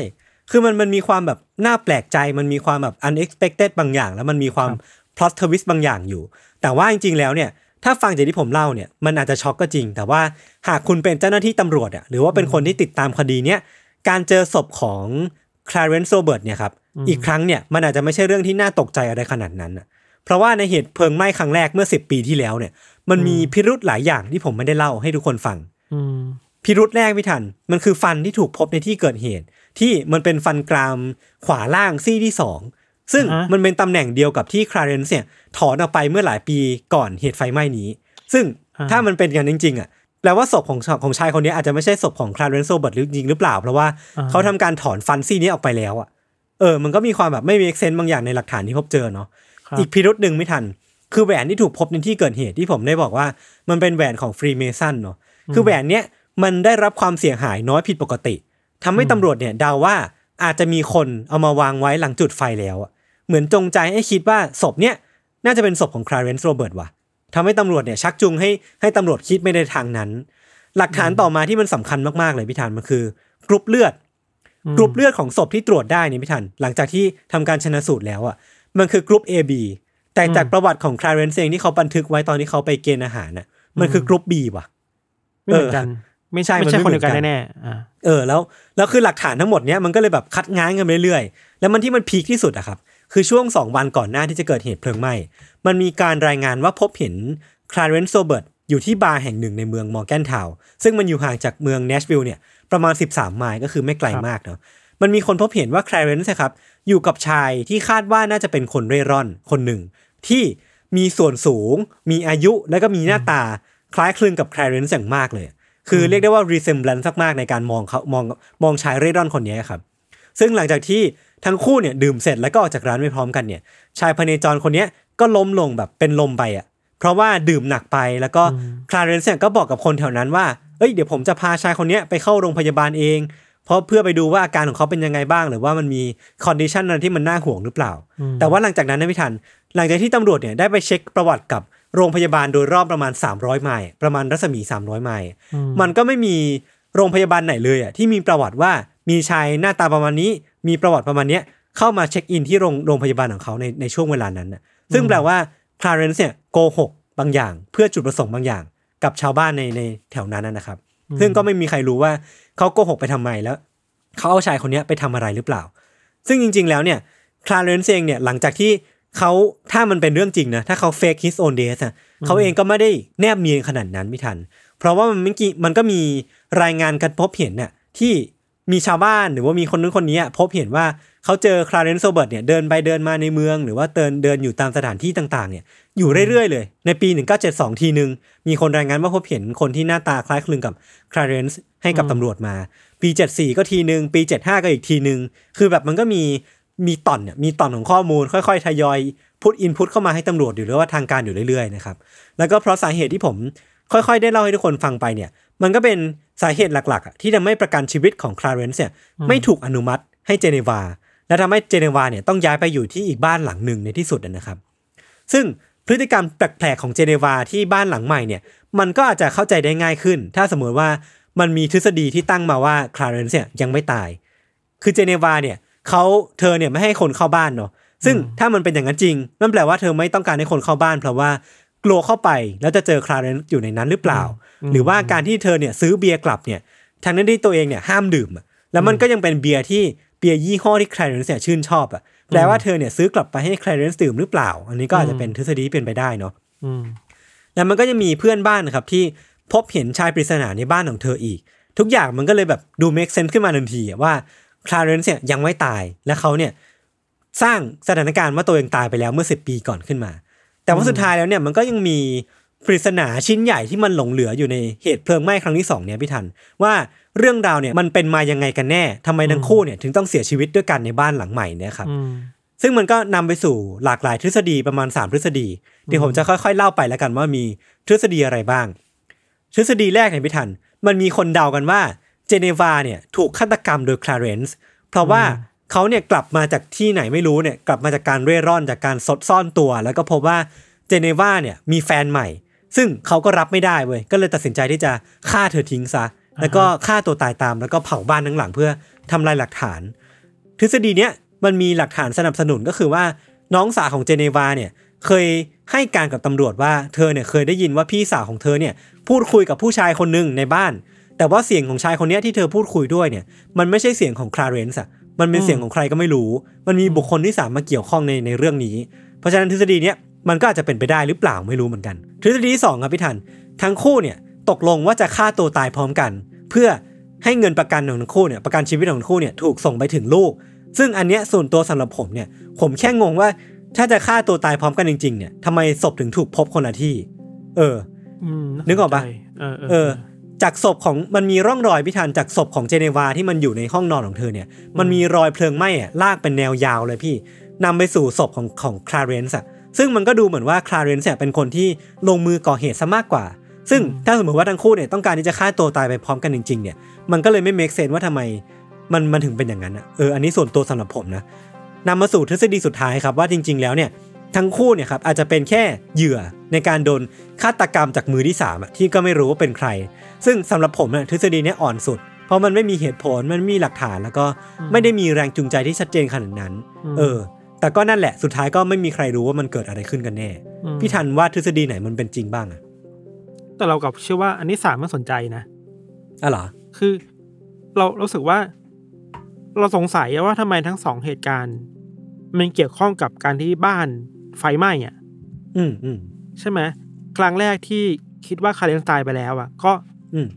[0.50, 4.70] คือมันมันมีความแบบน่าแปลกใจมันมีความแบบ unexpected บางอย่าง แล้วมันมีความ
[5.16, 6.22] plot twist บางอย่างอยู่
[6.62, 7.50] แต่ว่าจริง ๆ แล้วเนี่ย
[7.84, 10.20] ถ้าฟังจากที่ผมเล่าเนี่ยมันอาจจะช็อกก็จริง แต่ว่า
[10.68, 13.58] หากคุณเป็นเจ้าหน้าที่ตำรวจอะหรือว่าเป็นคนที่ติดตามคดีเนี้ย
[14.08, 15.04] การเจอศพของ
[15.70, 16.72] Clarence Robert เนี่ยครับ
[17.08, 19.86] อีกครั้งเนี่ยมันอาจจะไม่ใช่เรื่องที่น่าตกใจอะไรขนาดนั้นอะ
[20.24, 22.72] เพราะว่าในเหตุเพลิงไหม้ครั้งแรกเมื่อ10ปีที่แล้วเนี่ย
[23.10, 25.58] มันมีพิรุธหลายอย่างที่ผมไม่ได้เล่าให้ทุกคนฟัง
[25.94, 26.20] อืม
[26.64, 29.46] พิรุธแรกพี่ทัน มันคือฟันที่ถูกพบในที่เกิดเหตุ
[29.78, 30.98] ที่มันเป็นฟันกราม
[31.46, 32.60] ขวาล่างซี่ที่สอง
[33.12, 35.24] ซึ่งอ่าฮะมันเป็นตำแหน่งเดียวกับที่คลาเรนซ์เนี่ย
[35.58, 36.58] ถอนออกไปเมื่อหลายปี
[36.94, 37.88] ก่อนเหตุไฟไหม้นี้
[38.32, 38.44] ซึ่ง
[38.90, 39.88] ถ้ามันเป็นอย่างนั้นจริงๆอะ
[40.22, 43.86] แปลว่าศพของของชายคนนี้อาจจะไม่ใช่ศพของคลาเรนซ์โซเบิร์ตจริงหรือเปล่า เพราะว่า
[44.30, 46.08] เขาทำการถอนฟันซี่นี้ออกไปแล้วอะ
[46.60, 50.64] เออ มันก็มีความแบบไม่ make sense บางอย่างในหลักฐานที่พบเจอเนาะครับ อีกพิรุษหนึ่งพี่ธัน
[51.14, 53.26] คือแหวนที่ถูกพบในที่เกิดเหตุที่ผมได้บอกว่า
[53.70, 55.16] มันเป็นแหวนของฟรีเมซันเนาะ
[55.54, 56.04] คือแหวนเนี้ย
[56.42, 58.34] มันได้รับความเสียหายน้อยผิดปกติ
[58.84, 59.94] ทำให้ตำรวจเนี่ยเดาว่า
[60.44, 62.90] อาจจะมีคนเอามาวางไว้หลังจุดไฟแล้วอะ
[63.26, 64.94] เหมือนจงใจให้คิดว่าศพเนี้ย
[65.44, 66.88] น่าจะเป็นศพของคลาเรนซ์โรเบิร์ตว่ะ
[67.34, 70.10] ทำให้ตำรวจเนี่ยชักจูงให้ให้ตำรวจคิดไม่ในทางนั้น
[70.78, 73.02] หลักฐานต่อมาที่มันสำคัญมากๆเลยพี่ธันมันคือ
[73.48, 73.92] กรุ๊ปเลือด
[74.76, 78.36] กรุ๊ปเลือดของศพที่ตรวจได้เนี่ยพี่ธันหลังจากที่ทำการชันสูตรแล้วอะ
[78.78, 79.52] มันคือกรุ๊ป AB
[80.14, 83.46] แต่จากประวัติของคลาเรนซ์เองที่เขาบันทึกไว้ตอนที่เขาไปเกณฑ์ทหารน่ะ
[83.80, 84.64] มันคือกรุ๊ป B ว่ะ
[85.44, 85.86] ไม่เหมือนกัน
[86.34, 88.40] ไม่ใช่ใช่มันไม่ใช่ไม่คนเดียวกันเหมือนกันแน่ๆอ่าเออ แล้ว
[88.76, 92.78] แล้วคือหลักฐานทั้งหมดเนี้ยมันก็เลยแบบคัดง้างกันไปเรื่อยๆ แล้วมันที่มันพีคที่สุดอะครับ
[93.12, 95.14] คือช่วง2วันก่อนหน้าที่จะเกิดเหตุเพลิงไหม้
[95.66, 97.14] มันมีการรายงานว่าพบเห็น
[97.72, 102.38] คลาเรนซ์โรเบิร์ตอยู่ที่บาร์แห่งหนึ่งในเมืองมอร์แกนทาวน์ซึ่งมันอยู่ห่างจากเมืองเนชวิลล์เนี่ย
[102.72, 104.58] ประมาณ 13 ไมล์ก็คือไม่ไกลมากเนาะ
[105.02, 106.52] มันมีคนพบเห็นว่าคลาเรนซ์ครับ
[106.88, 109.80] อยู่กับชายที่คาดว่าน่าจะเป็นคนเร่ร่อนคนหนึ่ง
[110.28, 110.42] ที่
[110.96, 111.76] มีส่วนสูง
[112.10, 113.42] มีอายุและก็มีหน้าตา
[113.94, 115.46] คล้ายคลึงกับคลาเรนซ์อย่างมากเลย
[115.88, 118.24] คือเรียกได้ว่า resemblance มากๆในการมองเขามอง
[118.62, 119.80] มองชายเร่ร่อนคนนี้ครับ
[120.40, 121.02] ซึ่งหลังจากที่
[121.44, 123.60] ทั้งคู่เนี่ยดื่มเสร็จแล้วก็ออกจากร้านไปพร้อมกันเนี่ย
[123.98, 124.88] ชายพเนจรคนเนี้ย
[125.20, 126.66] ก็ล้มลงแบบเป็นลมไปอะ
[126.98, 128.42] เพราะว่าดื่มหนักไปแล้วก็
[128.90, 130.46] คลาเรนซ์เนี่ยก็บอกกับคนแถวนั้นว่า
[130.78, 133.18] เอ้ยเดี๋ยวผมจะพาชายคนเนี้ยไปเข้าโรงพยาบาลเอง
[133.70, 136.02] เพราะเพื่อไปดูว่าอาการของเขาเป็นยังไงบ้าง หรือว่ามันมี
[136.44, 137.92] condition อะไรที่มันน่าห่วงหรือเปล่า
[138.38, 139.32] แต่ว่าหลังจากนั้นนะพี่ธัน
[139.76, 141.62] หลังจากที่ตำรวจเนี่ยได้ไปเช็คประวัติกับ
[141.96, 145.28] โรงพยาบาลโดยรอบประมาณ 300 ไมล์ประมาณรัศมี 300 ไมล์
[145.80, 146.36] มันก็ไม่มี
[146.96, 148.72] โรงพยาบาลไหนเลยอะที่มีประวัติว่า
[149.10, 150.30] มีชายหน้าตาประมาณนี้
[150.68, 151.42] มีประวัติประมาณเนี้ย
[151.78, 155.36] เข้ามาเช็คอินที่โรงโรงพยาบาลของเขาในในช่วงเวลานั้นน่ะซึ่งแปลว่า
[155.80, 158.62] คลาเรนซ์เนี่ยโกหกบางอย่าง เพื่อจุดประสงค์บางอย่าง
[159.04, 159.80] กับชาวบ้านในใน
[160.12, 160.78] แถวนั้นนะนะครับ
[161.20, 162.12] ซึ่งก็ไม่มีใครรู้ว่า
[162.58, 163.56] เขาโกหกไปทำไมแล้ว
[164.18, 165.62] เขาเอาชายคนเนี้ยไปทำอะไรหรือเปล่า
[166.28, 166.98] ซึ่งจริง ๆ แล้วเนี่ย
[167.46, 168.70] คลาเรนซ์เองเนี่ยหลังจากที่
[169.18, 169.30] เขา
[169.72, 171.92] ถ้ามันเป็นเรื่องจริงนะถ้าเขา fake his own death อะ
[172.26, 174.36] เขาเองก็ไม่ได้แนบเนียนขนาดนั้นพี่ธัน
[174.78, 176.00] เพราะว่ามันเมื่อกี้มันก็มี
[176.62, 178.12] รายงานการพบเห็นน่ะที่
[178.72, 180.84] มีชาวบ้านหรือว่ามีคนนู้นคนนี้อะพบเห็นว่า
[181.24, 185.64] เขาเจอคลาเรนซ์โรเบิร์ตเนี่ยเดินไปเดินมาในเมือง หรือว่าเดินเดินอยู่ตามสถานที่ต่างๆเนี่ย
[185.98, 187.08] อยู่เรื่อยๆเลย ในปี
[187.44, 188.10] 1972 ทีหนึ่ง
[188.48, 190.74] มีคนรายงานว่าพบเห็นคนที่หน้าตาคล้ายคลึงกับ
[191.12, 192.54] คลาเรนซ์ให้กับตำรวจมา
[193.02, 195.18] ปี 74 ก็ทีหนึ่งปี 75 ก็อีกทีหนึ่ง
[195.58, 196.22] คือแบบมันก็มี
[196.86, 198.98] มีต่อนเนี่ยมีต่อนของข้อมูล ค่อยๆทยอย
[199.42, 201.96] พุทอินพุตเข้ามาให้ตำรวจอยู่หรือว่าทางการอยู่เรื่อยๆนะครับ
[202.38, 203.36] แล้วก็เพราะสาเหตุที่ผม
[203.92, 205.30] ค่อยๆ ได้เล่าให้ทุกคนฟังไปเนี่ย
[205.62, 205.98] มันก็เป็น
[206.42, 208.92] สาเหตุหลักๆ ที่ทำให้ประกันชีวิตของคลาเรนซ์เนี่ย
[209.28, 210.80] ไม่ถูกอนุมัติให้เจเนวา
[211.30, 214.58] และทำให้เจเนวาเนี่ยต้องย้ายไปอยู่ที่อีกบ้านหลังหนึ่งในที่สุดนะครับ
[215.32, 215.44] ซึ่ง
[215.86, 218.40] พฤติกรรมแปลกๆของเจเนวาที่บ้านหลังใหม่เนี่ย
[218.78, 220.88] มันก็อาจจะเข้าใจได้ง่ายขึ้น ถ้าสมมติว่า
[221.40, 224.08] มันมีทฤษฎีที่ตั้งมาว่าคลาเรนซ์เนี่ยยังไม่ตาย
[224.82, 225.56] คือเจเนวาเนี่ย
[225.88, 226.02] เขา
[226.38, 227.70] เธอเนี่ยไม่ให้คนเข้าบ้านเนาะ
[228.04, 231.30] ซึ่งถ้ามันเป็นอย่างนั้นจริงนั่นแปลว่าเธอไม่ต้องการให้คนเข้าบ้านเพราะว่า
[231.84, 234.22] กลัวเข้าไปแล้วจะเจอคลาเรนซ์อยู่ในนั้นหรือเปล่า
[234.72, 236.60] หรือว่าการที่เธอเนี่ยซื้อเบียร์กลับเนี่ย
[237.04, 239.82] ทางนั้นที่ตัวเองเนี่ยห้ามดื่มอะแล้วมันก็ยังเป็นเบียร์ที่
[240.20, 246.32] เบียร์ยี่ห้อที่คลาเรนซ์เนี่ยชื่นชอบอะแปลว่าเธอเนี่ยซื้อกลับไปให้คลาเรนซ์ดื่มหรือเปล่า อันนี้ก็อาจจะเป็นทฤษฎีที่เป็นไปได้เนาะ
[246.64, 246.82] อืม
[247.54, 249.04] แล้วมันก็จะมีเพื่อนบ้านนะครับที่
[249.52, 251.40] พบเห็นชายปริศนาในบ้านของเธออีก
[251.78, 254.12] ทุกอย่างมันก็เลยแบบดู make sense ขึ้นมาทันทีอะว่า
[254.66, 256.52] คลาเรนซ์เนี่ยยังไม่ตายและเขาเนี่ย
[257.42, 260.12] สร้างสถานการณ์ว่าตัวเองตายไปแล้วเมื่อสิปีก่อนขึ้นมา
[260.64, 261.98] แต่ว่าสุดท้ายแล้วเนี่ยมันก็ยังมี
[262.66, 266.24] ปริศนาชิ้นใหญ่ที่มันหลงเหลืออยู่ในเหตุเพลิงไหม้ครั้งที่สองเนี่ยพี่ทัน
[266.62, 266.72] ว่า
[267.18, 272.10] เรื่องราวเนี่ยมันเป็นมายังไงกันแน่ทำไมทั้งคู่เนี่ยถึงต้องเสียชีวิตด้วยกันในบ้านหลังใหม่เนี่ยครับอืม
[272.62, 275.48] ซึ่งมันก็นำไปสู่หลากหลายทฤษฎีประมาณ 3 ทฤษฎี
[275.86, 277.44] เดี๋ยวผมจะค่อยๆ เล่าไปแล้วกันว่ามี
[277.86, 278.66] ทฤษฎีอะไรบ้าง
[279.54, 280.48] ทฤษฎีแรกเนี่ยพี่ทัน
[280.86, 281.80] มันมีคนเดากันว่า
[282.28, 284.54] เจเนวาเนี่ยถูกฆาตกรรมโดยคลาเรนซ์
[284.90, 285.22] เพราะว่า
[285.72, 290.38] เขาเนี่ยกลับมาจากที่ไหนไม่รู้เนี่ยกลับมาจากการเร่ร่อนจากการซดซ่อนตัว แล้วก็พบว่า
[290.88, 292.26] เจเนวาเนี่ยมีแฟนใหม่
[292.76, 294.92] ซึ่งเขาก็รับไม่ได้เว้ยก็เลยตัดสินใจที่จะ
[295.30, 296.04] ฆ่าเธอทิ้งซะ
[296.40, 298.70] แล้วก็ฆ่าตัวตายตามแล้วก็เผาบ้านทั้งหลังเพื่อ
[299.10, 299.80] ทำลายหลักฐาน
[300.58, 301.10] ทฤษฎีเนี้ย
[301.44, 303.04] มันมีหลักฐานสนับสนุนก็คือว่า
[303.54, 304.70] น้องสาวของเจเนวาเนี่ย
[305.06, 305.26] เคย
[305.70, 308.72] ให้การกับตำรวจว่าเธอเนี่ยเคยได้ยินว่าพี่สาวของเธอเนี่ย
[309.08, 310.72] พูดคุยกับผู้ชายคนหนึ่งในบ้าน
[311.18, 313.24] แต่ว่าเสียงของชายคนเนี้ยที่เธอพูดคุยด้วยเนี่ย
[313.58, 314.88] มันไม่ใช่เสียงของคลาเรนซ์อะ
[315.20, 316.30] มันเป็นเสียงของใครก็ไม่รู้
[316.66, 318.76] มันมีบุคคลที่สามมาเกี่ยวข้องในในเรื่องนี้
[319.18, 319.96] เพราะฉะนั้นทฤษฎีเนี้ย
[320.28, 323.16] มันก็อาจจะเป็นไปได้หรือเปล่าไม่รู้เหมือนกันทฤษฎีที่สองครับพี่ทัน
[323.62, 324.16] ทั้งคู่เนี่ย
[324.50, 326.10] ตกลงว่าจะฆ่าตัวตายพร้อมกัน
[326.50, 326.68] เพื่อ
[327.24, 330.32] ให้เงินประกันของทั้งคู่เนี่ยประกันชีวิตของทั้งคู่เนี่ยถูกส่งไปถึงลูก
[330.78, 332.28] ซึ่งอันเนี้ยส่วนตัวสำหรับผมเนี่ย
[332.60, 333.28] ผมแค่งงว่า
[333.76, 336.94] ถ้าจะฆ่าตัวตายพร้อมกันจริง ๆ เนี่ยทำไมศพถึงถูกพบคนละที่
[337.56, 337.76] เออ
[338.24, 339.88] อืมนึกออกปะาสใจเออเออ
[340.42, 344.46] จากศพของมันมีร่องรอยพิธันจากศพของเจเนวาที่มันอยู่ในห้องนอนของเธอเนี่ย
[344.78, 347.14] มันมีรอยเพลิงไหม้อะลากเป็นแนวยาวเลยพี่
[347.64, 349.44] นำไปสู่ศพของของคลาเรนซ์อะ
[349.78, 351.68] ซึ่งมันก็ดูเหมือนว่าคลาเรนซ์เนี่ยเป็นคนที่
[352.08, 353.24] ลงมือก่อเหตุซะมากกว่า
[353.70, 356.76] ซึ่งถ้าสมมติว่าทั้งคู่เนี่ยต้องการที่จะฆ่าตัวตายไปพร้อมกันจริงๆเนี่ย
[357.12, 358.20] มันก็เลยไม่เมคเซนว่าทำไม
[358.92, 361.22] มันมันถึงเป็นอย่างนั้นอะเอออันนี้ส่วนตัวสำหรับผมนะ
[361.88, 363.90] นำมาสู่ทฤษฎีสุดท้ายครับว่าจริง ๆ แล้วเนี่ย
[364.36, 365.62] ทั้งคู่เนี่ยครับอาจจะเป็นแค่
[365.96, 366.18] เหยื่อ
[366.52, 367.00] ในการโดน
[367.42, 369.68] ฆาตกรรมจากมือที่สามอะที่ก็ไม่รู้ว่าเป็นใคร
[370.26, 374.24] ซึ่งสำหรับผมเนี่ยทฤษฎีเนี้ยอ่อนสุด เพราะมันไม่มีเหตุผลมันไม่มีหลักฐานแล้วก็
[374.72, 376.52] ไม่ได้มีแรงจูงใจที่ชัดเจนขนาดนั้น
[376.98, 377.18] เออ
[377.60, 380.30] แต่ก็นั่นแหละสุดท้ายก็ไม่มีใครรู้ว่ามันเกิดอะไรขึ้นกันแน่
[380.64, 382.60] อืมพี่ทันว่าทฤษฎีไหนมันเป็นจริงบ้างอะ
[383.56, 385.42] แต่เรากับเชื่อว่าอันนี้สามมันสนใจนะ
[386.22, 386.44] อะเหรอ
[386.78, 386.92] คือ
[387.76, 388.38] เรารู้สึกว่า
[389.58, 391.56] เราสงสัยว่าทำไมทั้งสองเหตุการณ์
[392.38, 393.88] มันเกี่ยวข้องกับการที่บ้าน
[394.38, 394.94] ไฟไหม้อะ
[395.56, 395.98] อืมอืม
[396.40, 396.60] ใช่ไหม
[397.18, 397.84] ครั้งแรกที่
[398.26, 399.72] คิดว่าคาเรนตายไปแล้วอะ ก็
[400.14, 400.28] อืม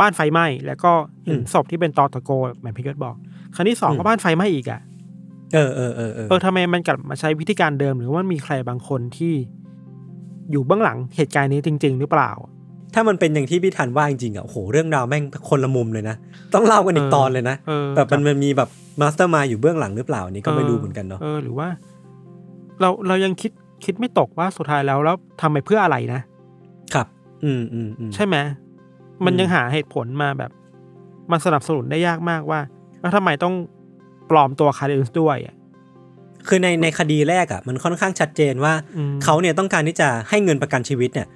[0.00, 0.92] บ้านไฟไหม้แล้วก็
[1.24, 2.30] เห็นอืมศพที่เป็นตอตะโก
[2.62, 3.16] แบบพี่เกิดบอก
[3.54, 4.80] ครั้งที่สองอืมก็บ้านไฟไหม้อีกอะ
[5.54, 9.32] เออเออเออเออเออทำไมมันกลับมาใช้วิธีการเดิมหรือว่ามีใครบางคนที่
[10.50, 12.30] อยู่เบื้องหลังเหตุการณ์นี้จริง ๆ หรือเปล่า
[12.94, 16.16] ถ้ามันเป็นอย่างที่พี่ธันว่าจริงๆอะโอ้โหเรื่องราวแม่งคนละมุมเลยนะ
[16.54, 18.68] ต้องเล่ากันอีกเออตอนเลยนะเออแบบมันมันมีแบบ
[19.00, 21.68] mastermind อยู่เบื้องหลังหรือเปล่าอันนี้ก็ไม่รู้เหมือนกันเนาะเออหรือว่า
[22.80, 23.52] เราเรายังคิด
[23.84, 26.20] คิดไม่ตกว่าสุดท้ายแล้วแล้วทำไปเพื่ออะไรนะ
[26.94, 27.06] ครับ
[27.44, 28.36] อืมอืมอืมใช่ไหม
[29.24, 30.50] มันอืมยังหาเหตุผลมาแบบ
[31.30, 32.60] มันสนับสนุนได้ยากมากว่า
[33.00, 33.54] แล้วทำไมต้อง
[34.30, 35.54] ปลอมตัวคาร์เดนส์ด้วยอะ
[36.48, 41.26] คือในในคดีแรกอะ มันค่อนข้างชัดเจนว่าอืมเขาเนี่ยต้องการที่จะให้เงินประกันชีวิตเนี่ย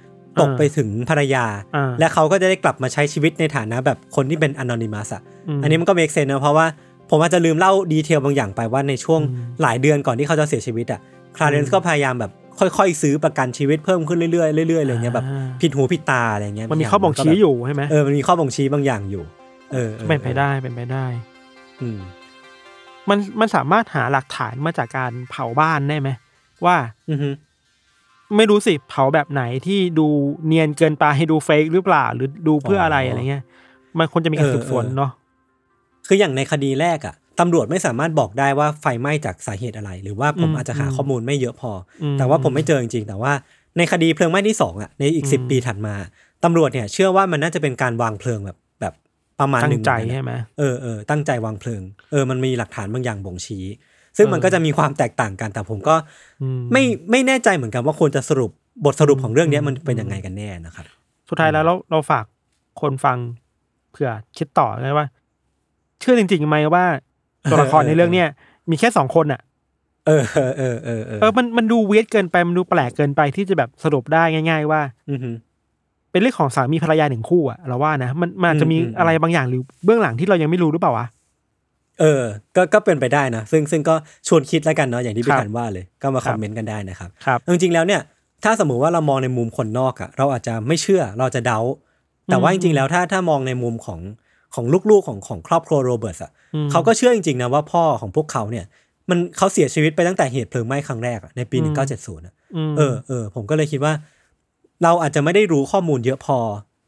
[0.41, 5.21] ตกอ่าไปถึงภรรยาอ่าและเขาก็จะได้กลับมาใช้ชีวิตในฐานะแบบคนที่เป็นอนอนิมัสอะ
[5.57, 6.65] มอันนี้มันก็เมกเซนนะเพราะว่า
[7.09, 10.99] ผมอาจจะลืมเล่าดีเทลบางอย่างไปว่าในช่วงอืมหลายเดือนก่อนที่เขาจะเสียชีวิตอะ
[11.37, 19.23] คลาเรนอืซ์มก็พยายามแบบค่อยๆ ซื้อประกันชีวิตเพิ่มขึ้นเรื่อยๆเรื่อยๆอะไรเงี้ยแบบอ่าผิดหูผิดตาอะไรเงี้ยมันมีข้อบ่งชี้อยู่ใช่ไหมเออมันมีข้อบ่งชี้บางอย่างอยู่
[19.73, 21.05] เออออเป็นไปได้เป็นไปได้
[21.81, 21.99] อืม
[23.09, 26.09] มันมันสามารถหาหลักฐานมาจากการเผาบ้านได้ไหม
[26.65, 26.75] ว่า
[27.09, 27.29] อือฮึ
[28.35, 30.07] ไม่รู้สิเผาแบบไหนที่ดู
[30.47, 33.43] เนียนเกินไปให้ดูเฟกหรือเปล่า หรือดูเพื่ออะไรอะไรเงี้ย
[33.99, 35.11] มันควรจะมีการสืบสวนเนาะ
[36.07, 43.33] คืออย่างในคดีแรกอะตำรวจไม่สามารถบอกได้ว่าไฟไหม้จากสาเหตุอะไร หรือว่าผมอืมอาจจะหาอืมข้อมูลไม่เยอะพออมแต่ว่าผมไม่เจอจริงๆ แต่ว่า
[43.77, 45.95] ในคดีเพลิงไหม้ที่สองอะในอีกสิบปีถัดมา
[46.43, 48.64] ตำรวจเนี่ยเชื่อว่ามันน่าจะเป็นการวางเพลิงแบบแบบ
[49.39, 53.65] ประมาณตั้หนึ่งงใจเหมือนกันนะใช่ไหมเออเออตั้งใจวางเพลิง เออมันมีหลักฐานบางอย่างบ่งชี้
[54.17, 55.95] ซึ่งมันเออก็จะมีความแตกต่างกันแต่ผมก็
[56.41, 58.51] อืมไม่ไม่แน่ใจเหมือนกันว่าควรจะสรุป
[58.85, 60.85] บทสรุปของเรื่องเนี้ยมันเป็นยังไงกันแน่นะครับ
[61.29, 62.25] สุดท้ายแล้วเราเราฝาก
[62.81, 63.17] คนฟัง
[63.91, 65.07] เผื่อคิดต่อไงว่า
[65.99, 66.85] เชื่อจริงๆไหมว่า
[67.51, 68.27] ตัวละครในเรื่องเนี้ย
[68.69, 69.41] มีแค่สองคนอะ
[70.07, 75.31] เออเออเออเออเออเออมันมันดูเวียดเกินไปมันดูแปลกเกินไปที่จะแบบสรุปได้ง่าย ๆ ว่า อือฮึ
[76.15, 81.05] เป็นเรื่องของสามีภรรยาหนึ่งคู่อะเราว่านะมันมันอาจจะมีอืมอืมอะไรบางอย่างหรือเบื้องหลังที่เรายังไม่รู้หรือเปล่าวะ
[81.99, 82.23] เออ
[82.55, 83.95] ก็ก็เป็นไปได้นะ ซึ่งซึ่งก็
[84.27, 88.01] ชวนคิดแล้วกันเนาะอย่างที่คพี่รับถันว่าเลย ก็มาคครัอบมเมนต์กันได้นะครับครับจริงๆแล้วเนี่ย
[88.43, 91.59] ถ้าสมมุติว่าเรามองในมุมคนนอกอะเราอาจจะไม่เชื่อเราจะเดา
[92.29, 93.99] แต่ว่าอืจมริงๆแล้วถ้าถ้ามองในมุมของ
[94.55, 98.65] ของลูกๆของของครอบครัวโรเบิร์ตอะอืมเขาก็เชื่อจริงๆนะว่าพ่อของพวกเขาเนี่ย
[99.09, 102.27] มันเขาเสียชีวิตไปตั้งแต่เหตุเพลิงไหม้ครั้งแรกอะในปีอืมหนึ่งเก้าเจ็ดศูนย์ม
[102.77, 103.93] เออเออผมก็เลยคิดว่า
[104.83, 106.39] เราอาจจะไม่ได้รู้ข้อมูลเยอะพอ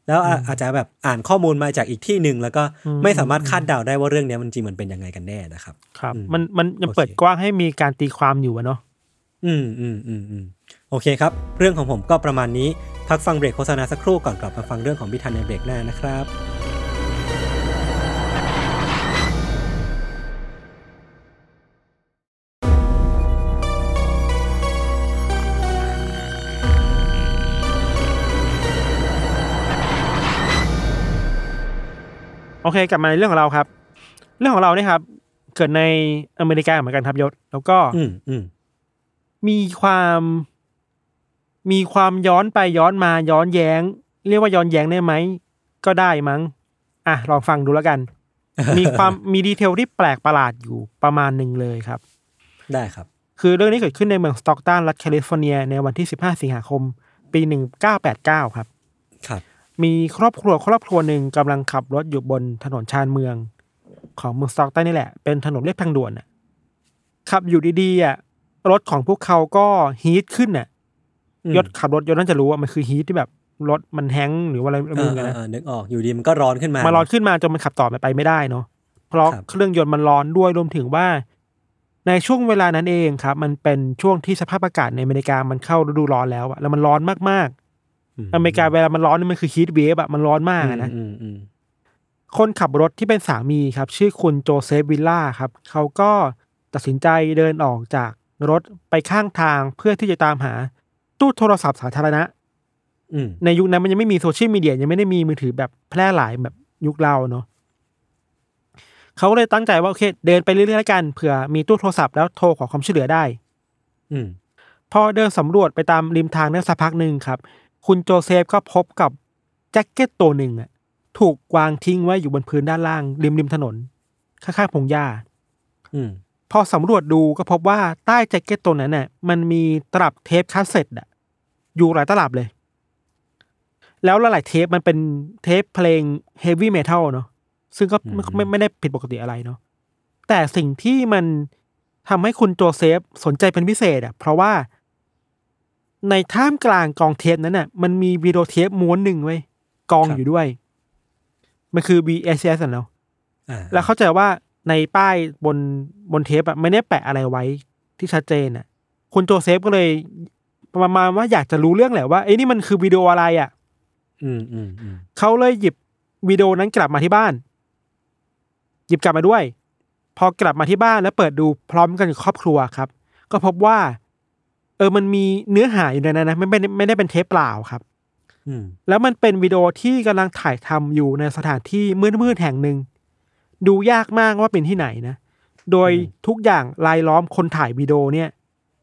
[0.08, 8.78] แล้วอาอาจจะแบบอ่านข้อมูลมาจากอีกที่หนึ่งแล้วก็อืมไม่สามารถคาดเดาได้ว่าเรื่องเนี้ยมันจริงมันเป็นยังไงกันแน่นะครับ ครับอืมมันมันยังโอเคเปิดกว้างให้มีการตีความอยู่อะเนาะ
[9.46, 10.44] อืมอืมอืมอืม
[10.90, 12.68] โอเคครับ เรื่องของผมก็ประมาณนี้
[13.08, 16.57] พักฟังเบรกโฆษณาสักครู่ก่อนกลับมาฟังเรื่องของพิธันในเบรกหน้านะครับ
[32.68, 33.66] อเคกลับมาในเรื่องของเราครับ
[34.38, 35.00] เรื่องของเราเนี่ยครับ
[35.56, 35.82] เกิดใน
[36.40, 38.42] อเมริกาเหมือนกันครับยศ แล้วก็อืมอืม
[39.48, 40.20] มีความ
[41.70, 43.80] มีความย้อนไปย้อนมาย้อนแย้ง
[44.28, 45.12] เรียกว่าย้อนแย้งได้ไหม
[45.86, 46.40] ก็ได้มั้ง
[47.06, 47.98] อะ ลองฟังดูแล้วกัน
[48.78, 52.00] มีความมี detail ที่แปลกประหลาดอยู่ประมาณหนึ่งเลยครับ
[52.72, 53.06] ได้ครับ
[53.40, 56.82] คือเรื่องนี้เกิดขึ้นในเมืองสต็อกตันรัฐแคลิฟอร์เนีย ในวันที่ 15 สิงหาคม
[57.32, 57.40] ปี
[57.78, 58.66] 1989 ครับครับ
[59.82, 63.34] มีครอบครัวครอบครัวหนึ่งกำลังขับรถอยู่บนถนนชานเมือง
[64.20, 66.26] ของเมืองสต็อกตันนี่แหละ เป็นถนนเรียบทางด่วนน่ะ
[67.30, 68.14] ขับอยู่ดีๆอะ
[68.70, 69.66] รถของพวกเขาก็
[70.02, 70.66] ฮีทขึ้นน่ะ
[71.44, 73.28] อืมยศขับรถยศน่าจะรู้ว่ามันคือฮีทที่แบบ
[73.70, 78.64] รถมันแฮงก์หรือว่าอะไรเอไม่อรู้กันเออนะเออนึกออกอยู่ดีมันก็ร้อนขึ้นมามาร้อนขึ้นมาจนมันขับต่อไปไม่ได้เนาะ
[79.08, 81.06] เพราะครับเครื่องยนต์มันร้อนด้วยรวมถึงว่า
[82.06, 87.67] ในช่วงเวลานั้นเองครับ มันเป็นช่วงที่สภาพอากาศในอเมริกามันเข้าฤดูร้อนแล้วอะแล้วมันร้อนมากๆ
[88.34, 91.36] อเมริกาเวลามันร้อนนี่มันคือฮีทเวฟอะมันร้อนมากอะนะอืมอืม
[92.36, 96.10] คนขับรถที่เป็นสามีครับ ชื่อคุณโจเซฟวิลล่าครับ เขาก็
[96.74, 98.10] ตัดสินใจเดินออกจาก
[98.50, 100.52] รถไปข้างทางเพื่อที่จะตามหา
[101.20, 102.22] ตู้โทรศัพท์สาธารณะ
[103.14, 106.54] อืมในยุคนั้นมันยังไม่มีโซเชียลมีเดียยังไม่ได้มีมือถือแบบแพร่หลายแบบ
[106.86, 107.44] ยุคเราเนาะ
[109.18, 113.22] เขาก็เลยตั้งใจว่าโอเค เดินไปเรื่อยๆแล้วกันเผื่อมีตู้โทรศัพท์แล้วโทรขอความช่วยเหลือได้
[114.12, 114.26] อืม
[114.92, 117.38] พอเดินสำรวจไปตามริมทางได้สักพักหนึ่งครับ
[117.88, 119.10] คุณโจเซฟก็พบกับ
[119.72, 120.70] แจ็คเก็ตตัวหนึ่งอะ
[121.18, 123.74] ถูกวางทิ้งไว้อยู่บนพื้นด้านล่าง ริมริมถนน
[124.44, 125.06] ข้างๆพงหญ้า
[125.94, 126.10] อืม
[126.50, 131.06] พอสำรวจดูก็พบว่าใต้แจ็คเก็ตตัวนั้นน่ะ มันมีตลับเทปคาสเซ็ตอะ
[131.76, 132.48] อยู่หลายตลับเลย
[134.04, 134.96] แล้วหลายๆเทปมันเป็น
[135.44, 136.02] เทปเพลง
[136.40, 137.26] เฮฟวี่เมทัลเนาะ
[137.76, 139.58] ซึ่งก็ไม่ไม่ไม่ได้ผิดปกติอะไรเนาะ
[140.28, 141.24] แต่สิ่งที่มัน
[142.08, 144.52] ทำให้คุณโจเซฟสนใจเป็นพิเศษอะเพราะว่า
[146.10, 149.40] ในท่ามกลางกองเทปนั้นน่ะ มันมีวิดีโอเทปม้วนหนึ่งไว้ย
[149.92, 150.46] กองอยู่ด้วย
[151.74, 152.86] มันคือ VHS อะเนาะ
[153.50, 154.28] อ่าแล้วเข้าใจว่า
[154.68, 155.56] ในป้ายบน
[156.12, 157.44] บนเทปอะไม่ได้แปะอะไรไว้
[157.98, 158.66] ที่ชัดเจนอะ
[159.14, 159.88] คุณโจเซฟก็เลย
[160.82, 163.50] ประมาณว่าอยากจะรู้เรื่องแหละว่าเอ้ยนี่มันคือวิดีโออะไรอะ
[164.22, 165.74] อืมอืมอืมเขาเลยหยิบ
[166.28, 167.32] วิดีโอนั้นกลับมาที่บ้าน
[168.88, 169.42] หยิบกลับมาด้วย
[170.18, 172.88] พอกลับมาที่บ้านแล้วเปิดดูพร้อมกันกับครอบครัวครับ
[173.30, 173.78] ก็พบว่า
[174.78, 177.82] เออมันมีเนื้อหาอยู่ในนั้นนะไม่ไม่ได้ไม่ได้เป็นเทปเปล่าครับ
[178.48, 181.84] อืมแล้วมันเป็นวิดีโอที่กำลังถ่ายทำอยู่ในสถานที่
[182.22, 182.76] มืดๆแห่งหนึ่ง
[183.66, 185.16] ดูยากมากว่าเป็นที่ไหนนะ
[185.72, 185.90] โดย
[186.26, 188.28] ทุกอย่างรายล้อมคนถ่ายวิดีโอเนี่ย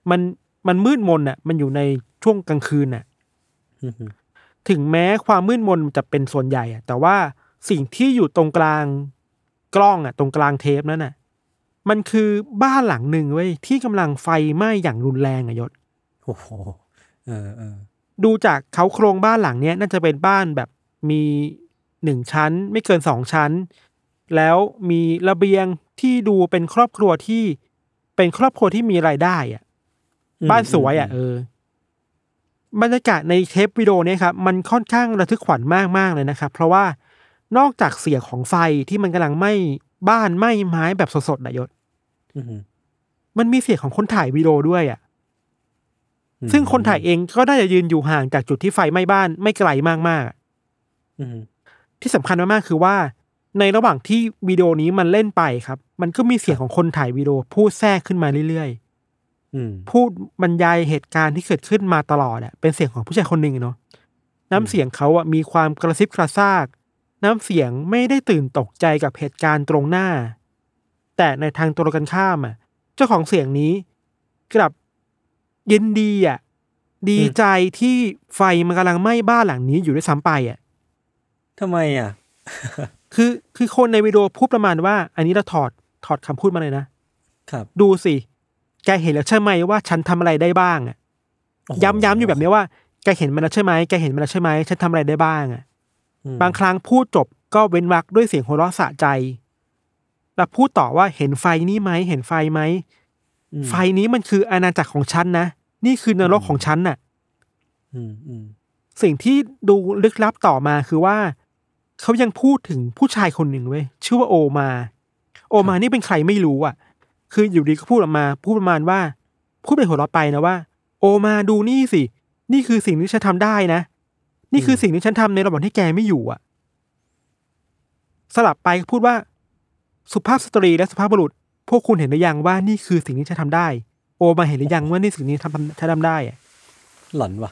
[0.10, 0.20] มัน
[0.68, 1.82] มันมืดมนอะ มันอยู่ใน
[2.24, 3.04] ช่วงกลางคืนน่ะ
[3.82, 4.12] อืมอืม
[4.70, 7.16] ถึงแม้ความมืดมนจะเป็นส่วนใหญ่อะแต่ว่า
[7.70, 8.86] สิ่งที่อยู่ตรงกลาง
[9.76, 11.14] กล้องอะตรงกลางเทปนั้นน่ะ
[11.90, 12.30] มันคือ
[12.64, 15.72] บ้านหลังหนึ่งเว้ยที่กำลังไฟไหม้อย่างรุนแรงอะยศ
[16.26, 16.48] โอ้โห
[17.28, 17.76] เออเออ
[18.24, 20.70] ดูจากเขาโครงบ้านหลังเนี้ยน่าจะเป็นบ้านแบบ
[21.10, 21.24] มี
[22.04, 23.52] หนึ่งชั้น ไม่เกินสองชั้น
[24.36, 24.58] แล้ว
[24.90, 25.66] มีระเบียง
[26.02, 27.44] ที่ดูเป็นครอบครัวที่
[28.16, 29.64] เป็นครอบครัวที่มีรายได้อะ
[30.42, 31.34] อืมบ้านสวยอะเออ
[32.82, 36.86] บรรยากาศในเทปวิดีโอเนี้ครับมันค่อนข้างระทึกขวัญมากมากๆเลยนะครับ เพราะว่า
[37.58, 38.56] นอกจากเสียงของไฟ
[38.90, 39.54] ที่มันกำลังไหม้
[40.10, 41.70] บ้านไหม้ไม้แบบสดๆนะยศ
[42.36, 42.62] อือหือ
[43.38, 45.05] มันมีเสียงของคนถ่ายวิดีโอด้วยอะอืม
[46.52, 49.70] ซึ่งคนถ่ายเองก็น่าจะยืนอยู่ห่างจากจุดที่ไฟไหม้บ้านไม่ไกล
[50.10, 50.36] มากๆอะ
[51.20, 51.44] อือหือ
[52.02, 52.96] ที่สำคัญมากๆคือว่า
[53.60, 58.70] ในระหว่างที่วิดีโอนี้มันเล่นไปครับ มันก็มีเสียงของคนถ่ายวิดีโอพูดแทรกขึ้นมาเรื่อย
[59.56, 60.10] อืมๆพูด
[60.42, 63.76] บรรยายเหตุการณ์ที่เกิดขึ้นมาตลอดอะเป็นเสียงของผู้ชายคนหนึ่งเนาะ
[64.52, 66.66] น้ำเสียงเขาอะมีความกระซิบกระซาก
[67.24, 70.08] น้ำเสียงไม่ได้ตื่นตกใจกับเหตุการณ์ตรงหน้า
[71.18, 72.56] แต่ในทางตรงกันข้ามอะ
[72.96, 73.74] เจ้าของเสียงนี้
[74.56, 74.72] กลับ
[75.72, 76.38] ยินดีอะ
[77.10, 77.44] ดีใจ
[77.80, 77.96] ที่
[78.36, 80.58] ไฟมันกำลังไหม้บ้านหลังนี้อยู่ด้วยซ้ำไปอะ
[81.60, 82.10] ทำไมอะ
[83.14, 85.70] คือคือคนในวิดีโอพูดประมาณว่า อันนี้เราถอด
[86.06, 86.86] ถอดคำพูดมาเลยนะ
[87.52, 88.16] ครับ ดูสิ
[88.86, 90.98] แกเห็นแล้วใช่ไหมว่าฉันทำอะไรได้บ้างอะ
[91.68, 92.64] โอ้โหย้ำย้ำอยู่แบบนี้ว่า
[93.04, 95.64] แกเห็นมันแล้วใช่ไหมแกเห็นมันแล้วใช่ไหมฉันทำอะไรได้บ้างอะ
[96.26, 99.06] อืมบางครั้งพูดจบก็เว้นวรรคด้วยเสียงหัวเราะสะใจ
[100.36, 103.05] แล้วพูดต่อว่าเห็นไฟนี้ไหมเห็นไฟไหมอืม
[103.68, 105.46] ไฟนี้มันคืออาณาจักรของฉันนะ
[105.86, 106.98] นี่คือนรกของฉันน่ะ
[107.94, 108.46] อืมอืม
[109.02, 109.36] สิ่งที่
[109.70, 111.18] ดูลึกลับต่อมาคือว่า
[112.02, 114.70] เขายังพูดถึงผู้ชายคนหนึ่งเว้ยชื่อว่าโอมา
[115.50, 116.76] โอมานี่เป็นใครไม่รู้อะ
[117.34, 119.00] คืออยู่ดีก็พูดออกมา พูดประมาณว่า
[119.66, 120.56] พูดไปหัวเราะไปนะว่า
[121.00, 122.02] โอมาดูนี่สิ
[122.54, 123.82] นี่คือสิ่งที่ฉันทำได้นะ
[124.54, 126.40] นี่คือสิ่งที่ฉันทำในระหว่างที่แกไม่อยู่อะ
[128.36, 129.16] สลับไปก็พูดว่า
[130.14, 131.32] สุภาพสตรีและสุภาพบุรุษ
[131.70, 133.68] พวกคุณเห็นหรือยังว่านี่คือสิ่งที่ฉันทำได้
[134.18, 136.38] โอมาเห็นหรือยังว่านี่สิ่งนี้ทำฉันทำได้อะ
[137.18, 137.52] หลอนว่ะ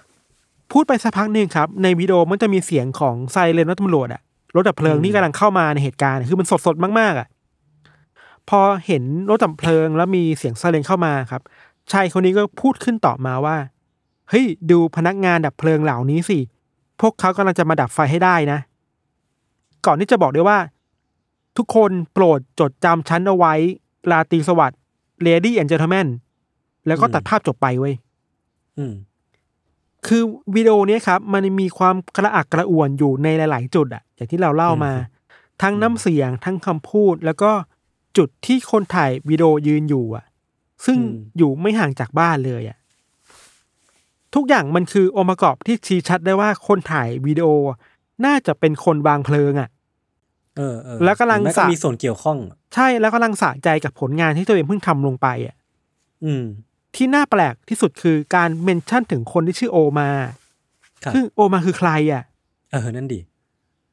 [0.72, 4.22] พูดไปสักพักหนึ่งครับ ในวิดีโอมันจะมีเสียงของไซเรนรถตำรวจอะ
[4.56, 7.28] รถดับเพลิงอืมที่กำลังเข้ามาในเหตุการณ์คือมันสดสดๆมากๆอะ
[8.50, 11.42] พอเห็นรถดับเพลิงแล้วมีเสียงไซเรนเข้ามาครับ
[11.92, 13.58] ชายคนนี้ก็พูดขึ้นต่อมาว่า
[14.30, 16.40] เฮ้ยดูพนักงานดับเพลิงเหล่านี้สิ
[17.02, 18.60] พวกเขากำลังจะมาดับไฟให้ได้นะ
[19.86, 20.60] ก่อนที่จะบอกด้วยว่า
[21.58, 23.54] ทุกคนโปรดจดจำฉันเอาไว้
[24.12, 24.80] ลาตรีสวัสดิ์
[25.24, 26.08] เลดี้แอนเจ t l e m แมน
[26.88, 27.94] แล้วก็ตัดภาพจบไปเว้ย
[28.78, 28.94] อืม
[30.08, 30.24] คือ
[30.56, 34.94] วิดีโอเนี้ยครับ มันมีความกระอักกระอ่วนอยู่ในหลาย ๆ จุดอะอย่างที่เราเล่ามา
[35.62, 37.52] ทั้งน้ำเสียงทั้งคำพูด แล้วก็
[38.18, 40.26] จุดที่คนถ่ายวิดีโอยืนอยู่อะ
[40.86, 42.78] ซึ่งอืมอยู่ไม่ห่างจากบ้านเลยอะ
[44.36, 47.48] ทุกอย่างมันคือองค์ประกอบที่ชี้ชัดได้ว่าคนถ่ายวิดีโอ
[48.26, 49.70] น่าจะเป็นคนวางเพลิงอะ
[50.58, 52.38] เออเออแล้วกำลังหรือไม่สะก็มีส่วนเกี่ยวข้อง
[52.74, 55.56] ใช่แล้วกำลังสะใจกับผลงานที่ตัวเองเพิ่งทำลงไปอะ
[56.26, 56.44] อืม
[56.96, 60.10] ที่น่าแปลกที่สุดคือการเมนชั่นถึงคนที่ชื่อโอมา
[61.04, 62.24] ครับซึ่งโอมาคือใครอะ
[62.72, 63.20] เออ นั่นดิ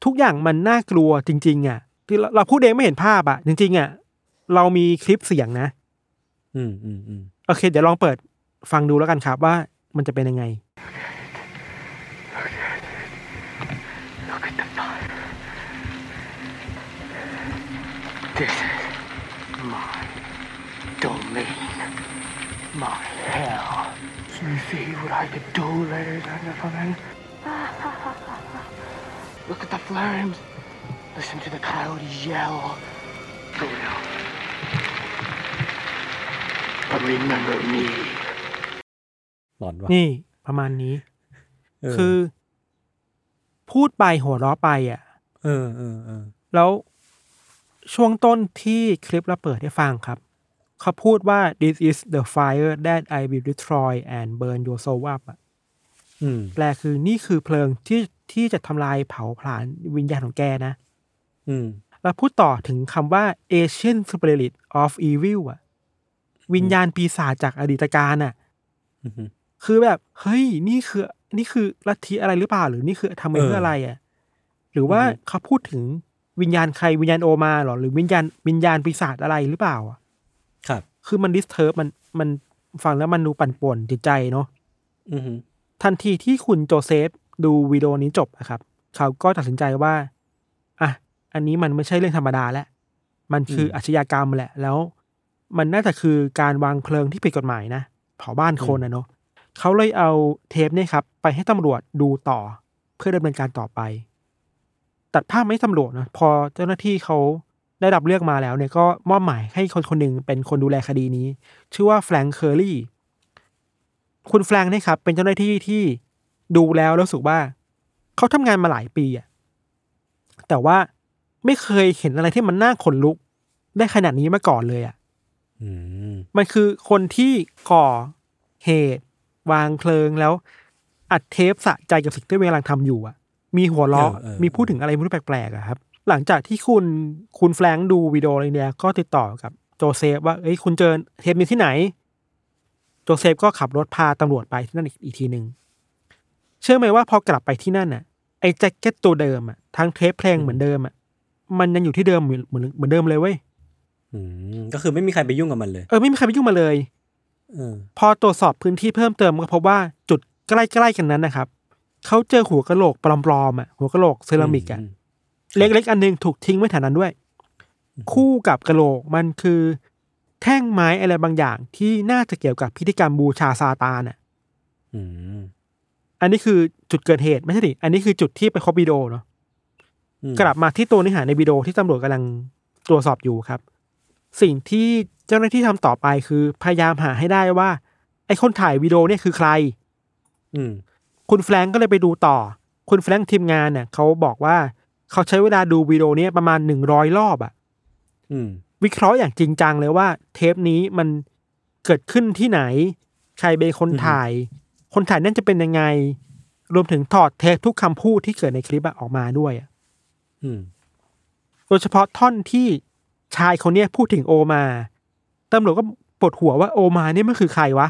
[0.03, 3.89] ทุกอย่างมันน่ากลัวจริง ๆ อะ ที่เราเราพูดเองไม่เห็นภาพอะ จริง ๆ อะ
[4.55, 5.67] เรามีคลิปเสียงนะ
[6.55, 8.17] อืมอืมอืมโอเค เดี๋ยวลองเปิด
[8.71, 9.55] ฟังดูแล้วกันครับว่า
[9.97, 10.43] มันจะเป็นยังไง
[14.29, 15.17] Look at the fire.
[18.37, 18.75] This is
[19.71, 19.95] my
[21.03, 21.55] domain.
[22.81, 22.87] My
[23.29, 23.93] hell.
[24.41, 26.89] You see what I could do, ladies and gentlemen?
[29.49, 30.37] Look at the flames.
[31.15, 32.57] Listen to the coyotes yell.
[33.59, 34.01] Go down.
[36.91, 37.85] But remember me.
[39.59, 40.07] หลอนว่ะนี่
[40.45, 40.95] ประมาณนี้
[41.81, 42.15] เออคือ
[43.71, 45.01] พูดไปหัวเราะไปอะ
[45.43, 46.23] เออเออเออ
[46.55, 46.69] แล้ว
[47.93, 50.19] ช่วงต้นที่คลิปเราเปิดให้ฟังครับ
[50.81, 55.37] เขาพูดว่า this is the fire that I will destroy and burn your soul up อะ
[56.21, 58.01] อืมแปลคือนี่คือเพลิงที่
[58.33, 59.63] ที่จะทำลายเผาผลาญ
[59.97, 60.73] วิญญาณของแกนะ
[61.49, 61.67] อืม
[62.01, 63.23] แล้วพูดต่อถึงคำว่า
[63.59, 65.59] Asian Spirit of Evil อะ
[66.55, 68.33] วิญญาณปีศาจจากอดีตกาลอะ
[69.03, 69.27] อืม
[69.63, 71.03] คือแบบ เฮ้ย นี่คือ
[71.37, 73.97] นี่คือลัทธิอะไรหรือเปล่า หรือนี่คือทำไปเพื่ออะไรอะ
[74.73, 75.81] หรือว่าอือฮึเขาพูดถึง
[76.41, 79.97] วิญญาณใครวิญญาณโอมาเหรอ หรือวิญญาณวิญญาณปีศาจอะไรหรือเปล่าอะ
[81.05, 81.87] ครับคือมัน disturb มัน
[82.19, 82.29] มัน
[82.83, 84.45] ฟังแล้วมันดูปั่นป่วนจิตใจเนาะ
[85.11, 85.21] อืม
[85.83, 87.09] ทันทีที่คุณโจเซฟ
[87.45, 88.59] ดูวิดีโอนี้จบนะครับ
[88.95, 89.93] เขาก็ตัดสินใจว่า
[90.81, 90.89] อะ
[91.33, 92.65] อันนี้มันไม่ใช่เรื่องธรรมดาแล้ว
[93.33, 94.77] มันคืออาชญากรรมแหละ แล้ว
[95.57, 97.81] มันน่าจะคือการวางเพลิงที่ผิดกฎหมายนะ
[98.17, 99.05] เผาบ้านคนนะเนาะ
[99.59, 100.11] เขาเลยเอา
[100.49, 102.39] เทปเนี่ยครับ ไปให้ตำรวจดูต่อ
[102.97, 103.79] เพื่อดำเนินการต่อไป
[105.13, 107.17] ตัดภาพไม่ตำรวจนะพอเจ้าหน้าที่เขา
[107.81, 111.27] ได้รับเลือกมาแล้วเนี่ยก็มอบหมายให้คนคนหนึ่งเป็นคนดูแลคดีนี้
[111.73, 112.77] ชื่อว่าแฟรงค์เคอร์รี่
[114.31, 115.83] คุณแฟรงค์เนี่ยครับ เป็นเจ้าหน้าที่ที่
[116.57, 117.37] ดูแล้วแล้วรู้สึกว่า
[118.17, 119.27] เขาทำงานมาหลายปีอะ
[120.47, 120.77] แต่ว่า
[121.45, 123.17] ไม่เคยเห็นอะไรที่มันน่าขนลุก
[123.77, 124.95] ได้ขนาดนี้มาก่อนเลยอะ
[125.61, 125.69] อื
[126.11, 127.33] มมันคือคนที่
[127.71, 127.85] ก่อ
[128.65, 129.03] เหตุ
[129.51, 130.33] วางเพลิงแล้ว
[131.11, 133.15] อัดเทปสะใจกับสิ่งที่เวลาทำอยู่อะ
[133.57, 135.77] มีหัวเราะเออเออมีพูดถึงอะไรไม่รู้แปลกๆอะครับ
[136.09, 136.85] หลังจากที่คุณ
[137.39, 140.91] คุณแฟรงค์ดูวิดีโออะไรเนี่ยก็ติดต่อกับโจเซฟว่าเอ้ยคุณเจอ
[141.21, 141.67] เทปนี้ที่ไหน
[143.03, 145.43] โจเซฟก็ขับรถพาตำรวจไปที่นั่นอีกอีกทีหนึ่ง
[146.61, 148.03] เชื่อไหมว่าพอกลับไปที่นั่นน่ะ
[148.41, 150.93] ไอ้แจ็คเก็ตตัวเดิมอะทั้งเทปเพลงเหมือนเดิมอะ
[151.59, 153.35] มันยังอยู่ที่เดิมเหมือนเหมือนเหมือนเดิมเลยเว้ย
[154.13, 154.19] อื
[154.59, 156.75] มก็คือไม่มีใครไปยุ่งกับมันเลยเออไม่มีใครไปยุ่งมันเลย
[157.53, 159.77] เออพอตรวจสอบพื้นที่เพิ่มเติมก็พบว่า
[160.09, 161.47] จุดใกล้ๆกันนั้นนะครับ
[162.07, 164.91] เขาเจอหัวกะโหลกปลอมๆอะหัวกะโหลกเซรามิกอะอืม
[165.57, 167.11] เล็กๆ อันหนึงถูกทิ้งไว้แถวนั้นด้วย
[168.13, 169.61] คู่กับกะโหลกมันคือ
[170.41, 174.17] แท่งไม้อะไรบางอย่างที่น่าจะเกี่ยวกับพิธีกรรมบูชาซาตานอะ
[174.93, 175.01] อื
[175.37, 175.41] ม
[176.21, 176.59] อันนี้คือ
[176.91, 179.23] จุดเกิดเหตุไม่ใช่ดิอันนี้คือจุดที่ไปคบวิดีโอเนาะ
[180.23, 182.23] อืมกลับมาที่ตัวเนื้อหาในวิดีโอที่ตำรวจกำลัง
[182.89, 183.59] ตรวจสอบอยู่ครับ
[184.41, 184.87] สิ่งที่
[185.27, 187.69] เจ้าหน้าที่ทำต่อไปคือพยายามหาให้ได้ว่า
[188.27, 189.47] ไอ้คนถ่ายวิดีโอเนี่ยคือใคร
[190.55, 190.71] อืม
[191.29, 192.37] คุณแฟรงก์ก็เลยไปดูต่อ
[192.89, 194.57] คุณแฟรงก์ทีมงานเนี่ยเขาบอกว่า
[195.11, 197.53] เขาใช้เวลาดูวิดีโอเนี้ประมาณหนึ่งร้อยรอบอะ
[198.31, 198.49] อืม
[198.83, 201.07] วิเคราะห์อย่างจริงจังเลยว่า เทปนี้มัน
[201.85, 202.61] เกิดขึ้นที่ไหน
[203.39, 204.29] ใครเป็นคนถ่าย
[204.93, 205.81] คนถ่ายนั่นจะเป็นยังไง
[206.75, 209.69] รวมถึงถอดเทปทุกคำพูดที่เกิดในคลิปอะออกมาด้วยอะ
[210.43, 210.59] อืม
[211.67, 212.67] โดยเฉพาะท่อนที่
[213.35, 214.63] ชายคนเนี้ยพูดถึงโอมา
[215.51, 215.83] ตำรวจก็
[216.19, 217.87] ปวดหัวว่าโอมานี่มันคือใครวะ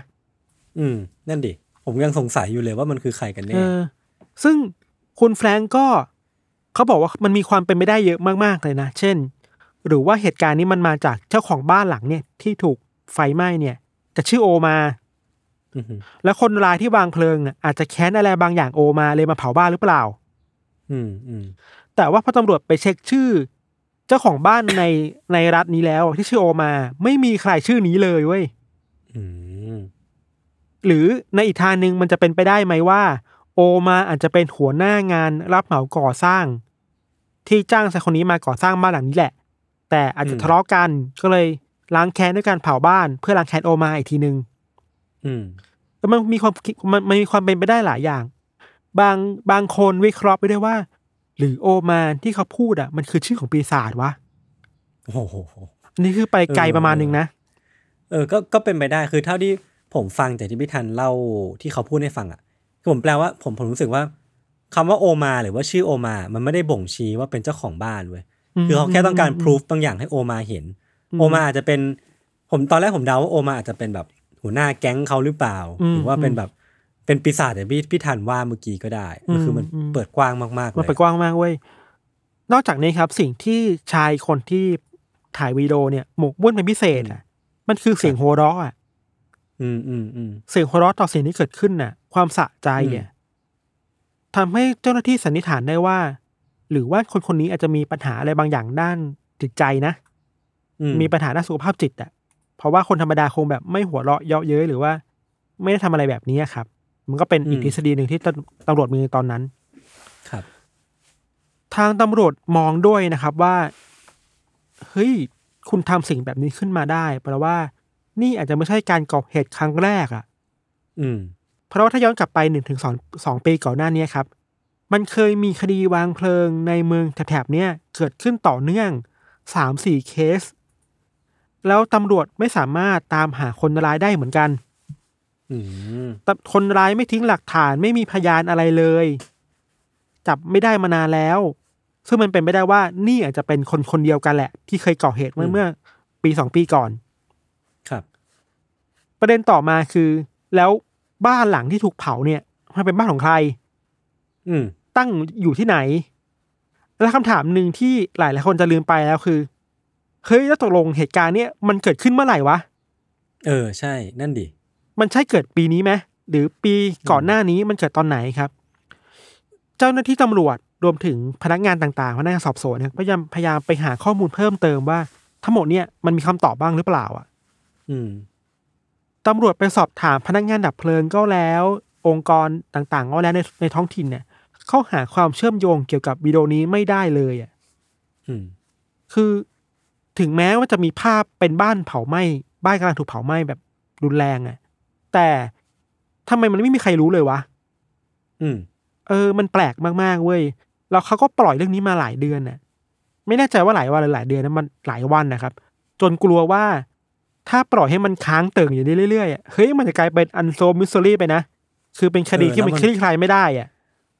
[0.79, 0.95] อืม
[1.29, 1.51] นั่นดิ
[1.85, 3.79] ผมยังสงสัยอยู่เลยว่ามันคือใครกันแน่เออ
[4.43, 4.55] ซึ่ง
[5.19, 5.85] คุณแฟรงก์ก็
[6.73, 9.17] เขาบอกว่ามันมีความเป็นไปได้เยอะมากๆเลยนะ เช่น
[9.87, 12.77] หรือว่าเหตุการณ์นี้มันมาจากเจ้าของบ้านหลังเนี่ยที่ถูก
[13.13, 13.75] ไฟไหม้เนี่ย
[14.15, 14.75] จะชื่อโอมา
[15.75, 15.83] อืม
[16.23, 20.01] แล้วคนร้ายที่วางเพลิงน่ะอาจจะแค้นอะไรบางอย่างโอมาเลยมาเผาบ้านหรือเปล่า
[20.91, 21.45] อืมอืม
[21.95, 23.29] แต่ว่าพอตำรวจไปเช็คชื่อ
[24.07, 24.83] เจ้าของบ้านใน
[25.33, 26.71] ในรัฐนี้แล้วที่ชื่อโอมา
[27.03, 28.43] ไม่มีใครชื่อนี้เลยเว้ย
[29.15, 29.23] อื
[29.75, 29.77] ม
[30.85, 31.05] หรือ
[31.35, 33.01] ในอีกทางหนึ่งมันจะเป็นไปได้ไหมว่า
[33.55, 36.45] โอมาอาจจะเป็นหัวหน้างานรับเหมาก่อสร้าง
[37.47, 39.33] ที่จ้างชายคนนี้มาก่อสร้างบ้านหลังนี้แหละ
[39.89, 40.89] แต่อาจจะทะเลาะกัน
[41.21, 41.47] ก็เลย
[41.95, 44.35] ล้างแค้นด้วยการเผาบ้าน เพื่อล้างแค้นโอมาอีกทีหนึ่ง
[45.25, 45.43] อืม
[45.97, 48.23] แต่มันมีความคิดมันมันมีความเป็นไปได้หลายอย่าง
[48.99, 49.15] บาง
[49.51, 50.75] บางคนวิเคราะห์ไปได้ว่า
[51.37, 54.11] หรือโอมาที่เขาพูดอะ มันคือชื่อของปีศาจวะ
[55.05, 55.35] โอ้โห
[55.93, 57.25] อันนี้คือไปไกลประมาณหนึ่งนะ
[58.11, 59.51] เออ ก็ก็เป็นไปได้คือเท่าที่
[59.93, 61.11] ผมฟังจากที่พี่ทันเล่า
[61.61, 62.41] ที่เขาพูดให้ฟังอะ
[62.81, 64.01] คือผมแปลว่าผมผมรู้สึกว่า
[64.75, 68.23] คำว่าโอมาหรือว่าชื่อโอมา มันไม่ได้บ่งชี้ว่าเป็นเจ้าของบ้านเว้ย
[68.55, 70.65] อืมคือเขาแค่ต้องการอืมพิสูจบางอย่างให้โอมาเห็น
[71.11, 71.79] อืมโอมาอาจจะเป็น
[72.51, 74.07] ผมตอนแรกผมเดาว่าโอมาอาจจะเป็นแบบ
[74.41, 76.49] หัวหน้าแก๊งเขาหรือเปล่าอืมหรือว่าเป็นแบบ
[77.05, 81.53] เป็นปีศาจแต่พี่พี่ทันว่าเมื่อกี้ก็ได้อืมคือมันอืมเปิดกว้างมากๆเลมันยไปกว้างมากเว้ย
[82.51, 83.59] นอกจากนี้ครับสิ่งที่
[83.93, 84.65] ชายคนที่
[85.37, 87.21] ถ่ายวีดีโอเนี่ยหมกมุ่นเป็นพิเศษอะ
[87.67, 88.73] มันคือเสียงโฮเราะอะ
[89.61, 93.07] อืมอืมอืมเสียงหัวเราะต่อสิ่งที่เกิดขึ้นน่ะ ความสะใจอะ
[94.35, 95.97] ทำให้เจ้าหน้าที่สันนิษฐานได้ว่า
[96.71, 98.97] หรือว่าคนคนนี้อาจจะมีปัญหาอะไรบางอย่างด้าน
[99.41, 99.93] จิตใจนะ
[100.81, 102.09] อืมมีปัญหาด้านสุขภาพจิตอะ
[102.57, 104.91] เพราะว่าคนธรรมดาคงแบบไม่หัวเราะเยาะเย้ยหรือว่า
[105.61, 106.65] ไม่ได้ทำอะไรแบบนี้อะครับ
[107.09, 109.41] มันก็เป็นอีกทฤษฎีหนึ่งที่ตำตำรวจมีในตอนนั้น
[110.29, 110.43] ครับ
[111.75, 113.55] ทางตำรวจมองด้วยนะครับว่า
[114.89, 115.13] เฮ้ย
[115.69, 117.57] คุณทำสิ่งแบบนี้ขึ้นมาได้ แปลว่า
[118.21, 120.23] นี่อาจจะไม่ใช่การก่อเหตุครั้งแรกอะ่ะ
[120.99, 121.19] อืม
[121.67, 122.93] เพราะว่าถ้าย้อนกลับไปหนึ่งถึงสอง
[123.25, 124.25] สองปีก่อนหน้านี้ครับ
[124.93, 128.89] มันเคยมีคดีวางเพลิงในเมืองแถบๆเนี้ยเกิดขึ้นต่อเนื่อง
[129.55, 130.41] สามสี่เคส
[131.67, 134.49] แล้วตำรวจไม่สามารถตามหาคนร้ายได้เหมือนกัน
[135.51, 135.57] อื
[136.05, 139.05] มแต่คนร้ายไม่ทิ้งหลักฐานไม่มีพยานอะไรเลย
[140.27, 141.39] จับไม่ได้มานานแล้ว
[142.07, 145.65] ซึ่งมันเป็นไม่ได้ว่านี่อาจจะเป็นคนคนเดียวกันแหละ ที่เคยก่อเหตุเมื่อเมื่อ
[146.23, 147.10] ปีสองปีก่อนครับ
[149.21, 150.09] ประเด็นต่อมาคือ
[150.55, 150.69] แล้ว
[151.27, 152.41] บ้านหลังที่ถูกเผาเนี่ย
[152.75, 153.33] มันเป็นบ้านของใคร
[154.49, 154.63] อืม
[154.97, 155.09] ตั้ง
[155.41, 155.77] อยู่ที่ไหน
[157.01, 159.39] และคำถามหนึ่งที่หลายหลายๆคนจะลืมไปแล้วคือ
[160.25, 162.57] เฮ้ยแล้วตกลงเหตุการณ์เนี้ยมันเกิดขึ้นเมื่อไหร่วะ
[163.47, 164.45] เออ ใช่ นั่นดิ
[164.99, 165.91] มันใช่เกิดปีนี้ไหม
[166.29, 166.73] หรือปี
[167.11, 168.49] ก่อนหน้านี้มันเกิดตอนไหนครับ
[169.77, 174.99] เจ้าหน้าที่ตำรวจรวมถึงพนักงานต่างๆพนักงานสอบสวนเนี่ยพยายามพยายามไปหาข้อมูลเพิ่มเติมว่า
[175.43, 177.25] ทั้งหมดเนี่ยมันมีคำตอบบ้างหรือเปล่า อะ
[177.89, 178.09] อืม
[179.27, 181.63] ตำรวจไปสอบถามพนักงานดับเพลิงก็แล้ว
[182.07, 184.23] องค์กรต่างๆ ก็แล้วในในท้องถิ่นเนี่ย
[184.67, 187.51] เขาหาความเชื่อมโยงเกี่ยวกับวิดีโอนี้ไม่ได้เลยอะ
[188.27, 188.43] อืม
[189.13, 189.31] คือ
[190.19, 192.23] ถึงแม้ว่าจะมีภาพเป็นบ้านเผาไหม้
[192.65, 193.59] บ้านกำลังถูกเผาไหม้แบบ
[194.03, 194.57] รุนแรงอะ
[195.13, 195.27] แต่
[196.29, 197.39] ทำไมมันไม่มีใครรู้เลยวะ
[198.41, 198.57] อืม
[199.09, 200.41] เออ มันแปลกมากๆเว้ย
[200.91, 202.57] แล้วเขาก็ปล่อยเรื่องนี้มาหลายเดือนน่ะ
[203.27, 205.53] ไม่แน่ใจว่าหลายวันหรือหลายเดือนนะมันหลายวันนะครับ
[206.01, 206.63] จนกลัวว่า
[207.49, 211.41] ถ้าปล่อยให้มันค้างเติ่งอยู่เรื่อยๆอะเฮ้ยมันจะกลายเป็นอันโซมิสซ r รี่ไปนะ
[211.99, 213.67] คือเป็นคดีเออที่มันแล้วมันคลี่คลายไม่ได้อะ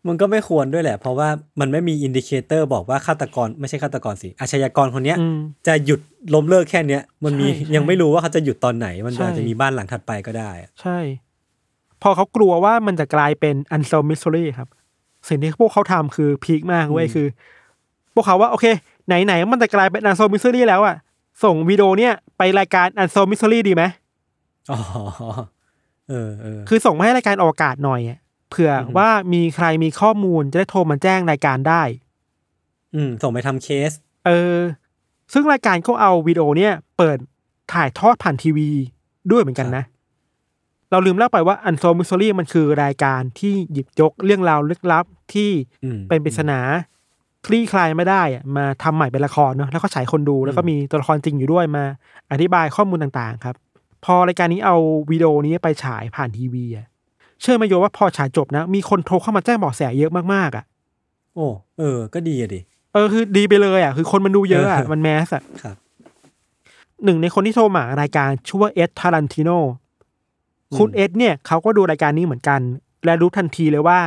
[0.07, 5.99] มันก็ไม่ควรด้วยแหละ เพราะว่ามันไม่มี indicator บอกว่าฆาตกรไม่ใช่ฆาตกรสิอาชญากรคนเนี้ยอืมจะหยุด
[6.34, 10.97] ล้มเลิกแค่เนี้ย มันมีใช่ใช่ยังไม่รู้ว่าเขาจะหยุดตอนไหน มันใช่อาจจะมีบ้านหลังถัดไปก็ได้อะใช่
[12.01, 14.69] พอเขากลัวว่ามันจะกลายเป็นอันโซมิส r y ครับ
[15.28, 17.28] สิ่งที่พวกเขาทำคือ peak มากเว้ยคือ
[18.13, 18.65] พวกเขาว่าโอเค
[19.07, 20.95] ไหนๆมันจะกลายเป็นอันโซมิส r y แล้วอะ
[21.44, 23.84] ส่งวิดีโอเนี่ยไปรายการอันโซมิส r y ดีไหม
[24.72, 24.80] อ๋อ
[26.10, 28.20] เออเออคือส่งมาให้รายการออกอากาศหน่อยอะ
[28.50, 31.82] เผื่อออฮึว่ามีใครมีข้อมูลจะได้โทรมาแจ้งรายการได้
[32.96, 33.92] อืม ส่งไปทำเคส
[34.26, 34.58] เออ
[35.34, 37.18] ซึ่งรายการก็เอาวิดีโอเนี่ย เปิด
[37.74, 38.70] ถ่ายทอดผ่านทีวี
[39.32, 39.84] ด้วยเหมือนกันนะ
[40.92, 45.50] เราลืมเล่าไปว่าอันโซมิส r y มันคือรายการที่หยิบยกเรื่องราวลึกลับที่
[45.84, 46.60] อืมเป็นปริศนา
[47.46, 51.84] คลี่คลายไม่ได้อะมาทำใหม่เป็นละครเนาะแล้วก็ฉายคนดูแล้วก็มีตัวละครจริงอยู่ด้วยมา
[52.32, 53.56] อธิบายข้อมูลต่างๆ ครับ
[54.06, 54.76] พอรายการนี้เอา
[55.12, 56.86] วิดีโอนี้ไปฉายผ่านทีวีอะ
[57.42, 60.66] เชื่อไหมโยว่าพอฉายจบนะ มีคนโทรเข้ามาแจ้งเบาะแสเยอะมากๆอะ
[61.36, 61.48] โอ้
[61.80, 62.60] เออ ก็ดีอะดิ
[62.94, 65.76] เออคือดีไปเลยอะ คือคนมันดูเยอะอะเออมันแมสอะครับ
[67.04, 69.50] หนึ่งในคนที่โทรมารายการชื่อว่าเอ็ดทารันติโน
[70.78, 72.62] คุณอืมเอ็ดเนี่ยเขาก็ดูรายการนี้เหมือนกัน
[73.06, 74.00] และรู้ทันทีเลยว่า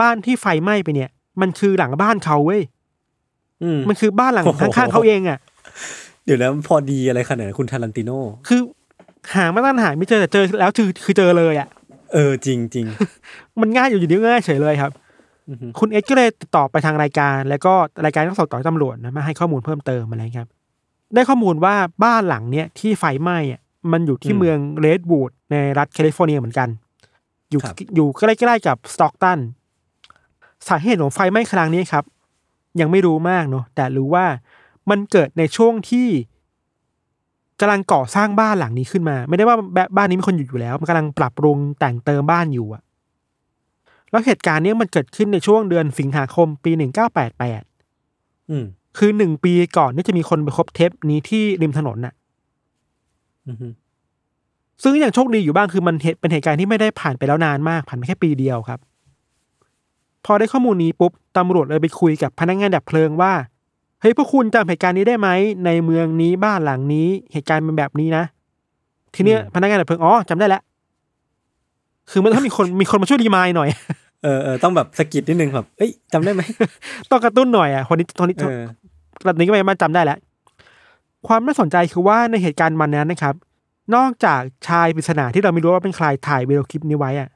[0.00, 1.10] บ้านที่ไฟไหม้ไปเนี่ย
[1.40, 2.62] มันคือหลังบ้านเขาเว้ย
[3.62, 5.38] อืมมันคือบ้านหลังโอ้โหข้างๆเขาเองอะ
[6.24, 8.10] เดี๋ยวแล้วพอดีอะไรขนาดนั้นคุณทารันติโน
[8.48, 8.60] คือ
[9.34, 11.68] หาไม่ตั้งหาไม่เจอแต่เจอแล้วคือคือเจอเลยอะ
[12.12, 12.86] เออจริงจริง
[13.60, 14.90] มันง่ายอยู่ดีง่ายเฉยเลยครับ
[15.48, 17.72] อือฮึคุณเอ็ดก็เลยติดต่อไปทางรายการ แล้วก็
[18.04, 20.48] รายการก็ส่งต่อให้ตำรวจนะมาให้ข้อมูลเพิ่มเติมอะไรครับ
[21.14, 21.74] ได้ข้อมูลว่า
[22.04, 23.60] บ้านหลังเนี้ยที่ไฟไหม้อะ
[23.92, 26.68] มันอยู่ที่เมือง Redwood ในรัฐแคลิฟอร์เนียเหมือนกัน
[27.50, 27.60] อยู่
[27.96, 29.38] อยู่ใกล้ๆกับสต็อกตัน
[30.68, 32.04] สาเหตุของไฟไหม้ครั้งนี้ครับ
[32.80, 34.26] ยังไม่รู้มากเนาะแต่รู้ว่า
[34.90, 36.08] มันเกิดในช่วงที่
[37.60, 42.82] กำลังก่อสร้างบ้านหลังนี้ขึ้นมา ไม่ได้ว่าแบบบ้านนี้มีคนอยู่อยู่แล้ว มันกำลังปรับปรุงแต่งเติมบ้านอยู่อะ
[44.10, 47.62] แล้วเหตุการณ์เนี้ยมันเกิดขึ้นในช่วงเดือนสิงหาคมปีหนึ่งเก้าแปดแปด
[48.50, 48.64] อืม
[48.98, 52.14] คือหนึ่งปีก่อนที่จะมีคนไปพบเทปนี้ที่ริมถนนน่ะ
[53.48, 53.68] อือฮึ
[54.82, 58.80] ซึ่งอย่างโชคดีอยู่บ้างคือมันเหตุเป็นเหตุการณ์ที่ไม่ได้ผ่านไปแล้วนานมากผ่านไปแค่ปีเดียวครับ
[60.24, 63.32] พอได้ข้อมูลนี้ปุ๊บตำรวจเลยไปคุยกับพนักงานดับเพลิงว่า
[64.00, 65.28] เฮ้ยพวกคุณจำเหตุการณ์นี้ได้ไหม
[65.64, 68.24] ในเมืองนี้บ้านหลังนี้ เหตุการณ์เป็นแบบนี้นะ
[69.14, 70.62] ทีเนี้ยพนักงานดับเพลิงอ๋อจำได้แล้ว
[72.10, 73.68] คือมันต้องมีคนมีคนมาช่วยรีมายด์หน่อย
[74.22, 76.42] เออเออต้องแบบสะกิดนิดนึงแบบเอ้ยจำได้ไหม
[77.10, 78.60] ต้องกระตุ้นหน่อยอะคนนี้คนนี้เออ
[79.24, 80.18] แบบนี้ก็ไม่มาจำได้แล้ว
[81.26, 83.34] ความน่าสนใจคือว่าในเหตุการณ์มันนั้นนะครับ
[83.94, 87.28] นอกจากชายปริศนาที่เราไม่รู้ว่าเป็นใครถ่ายวิดีโอคลิปนี้ไว้อะ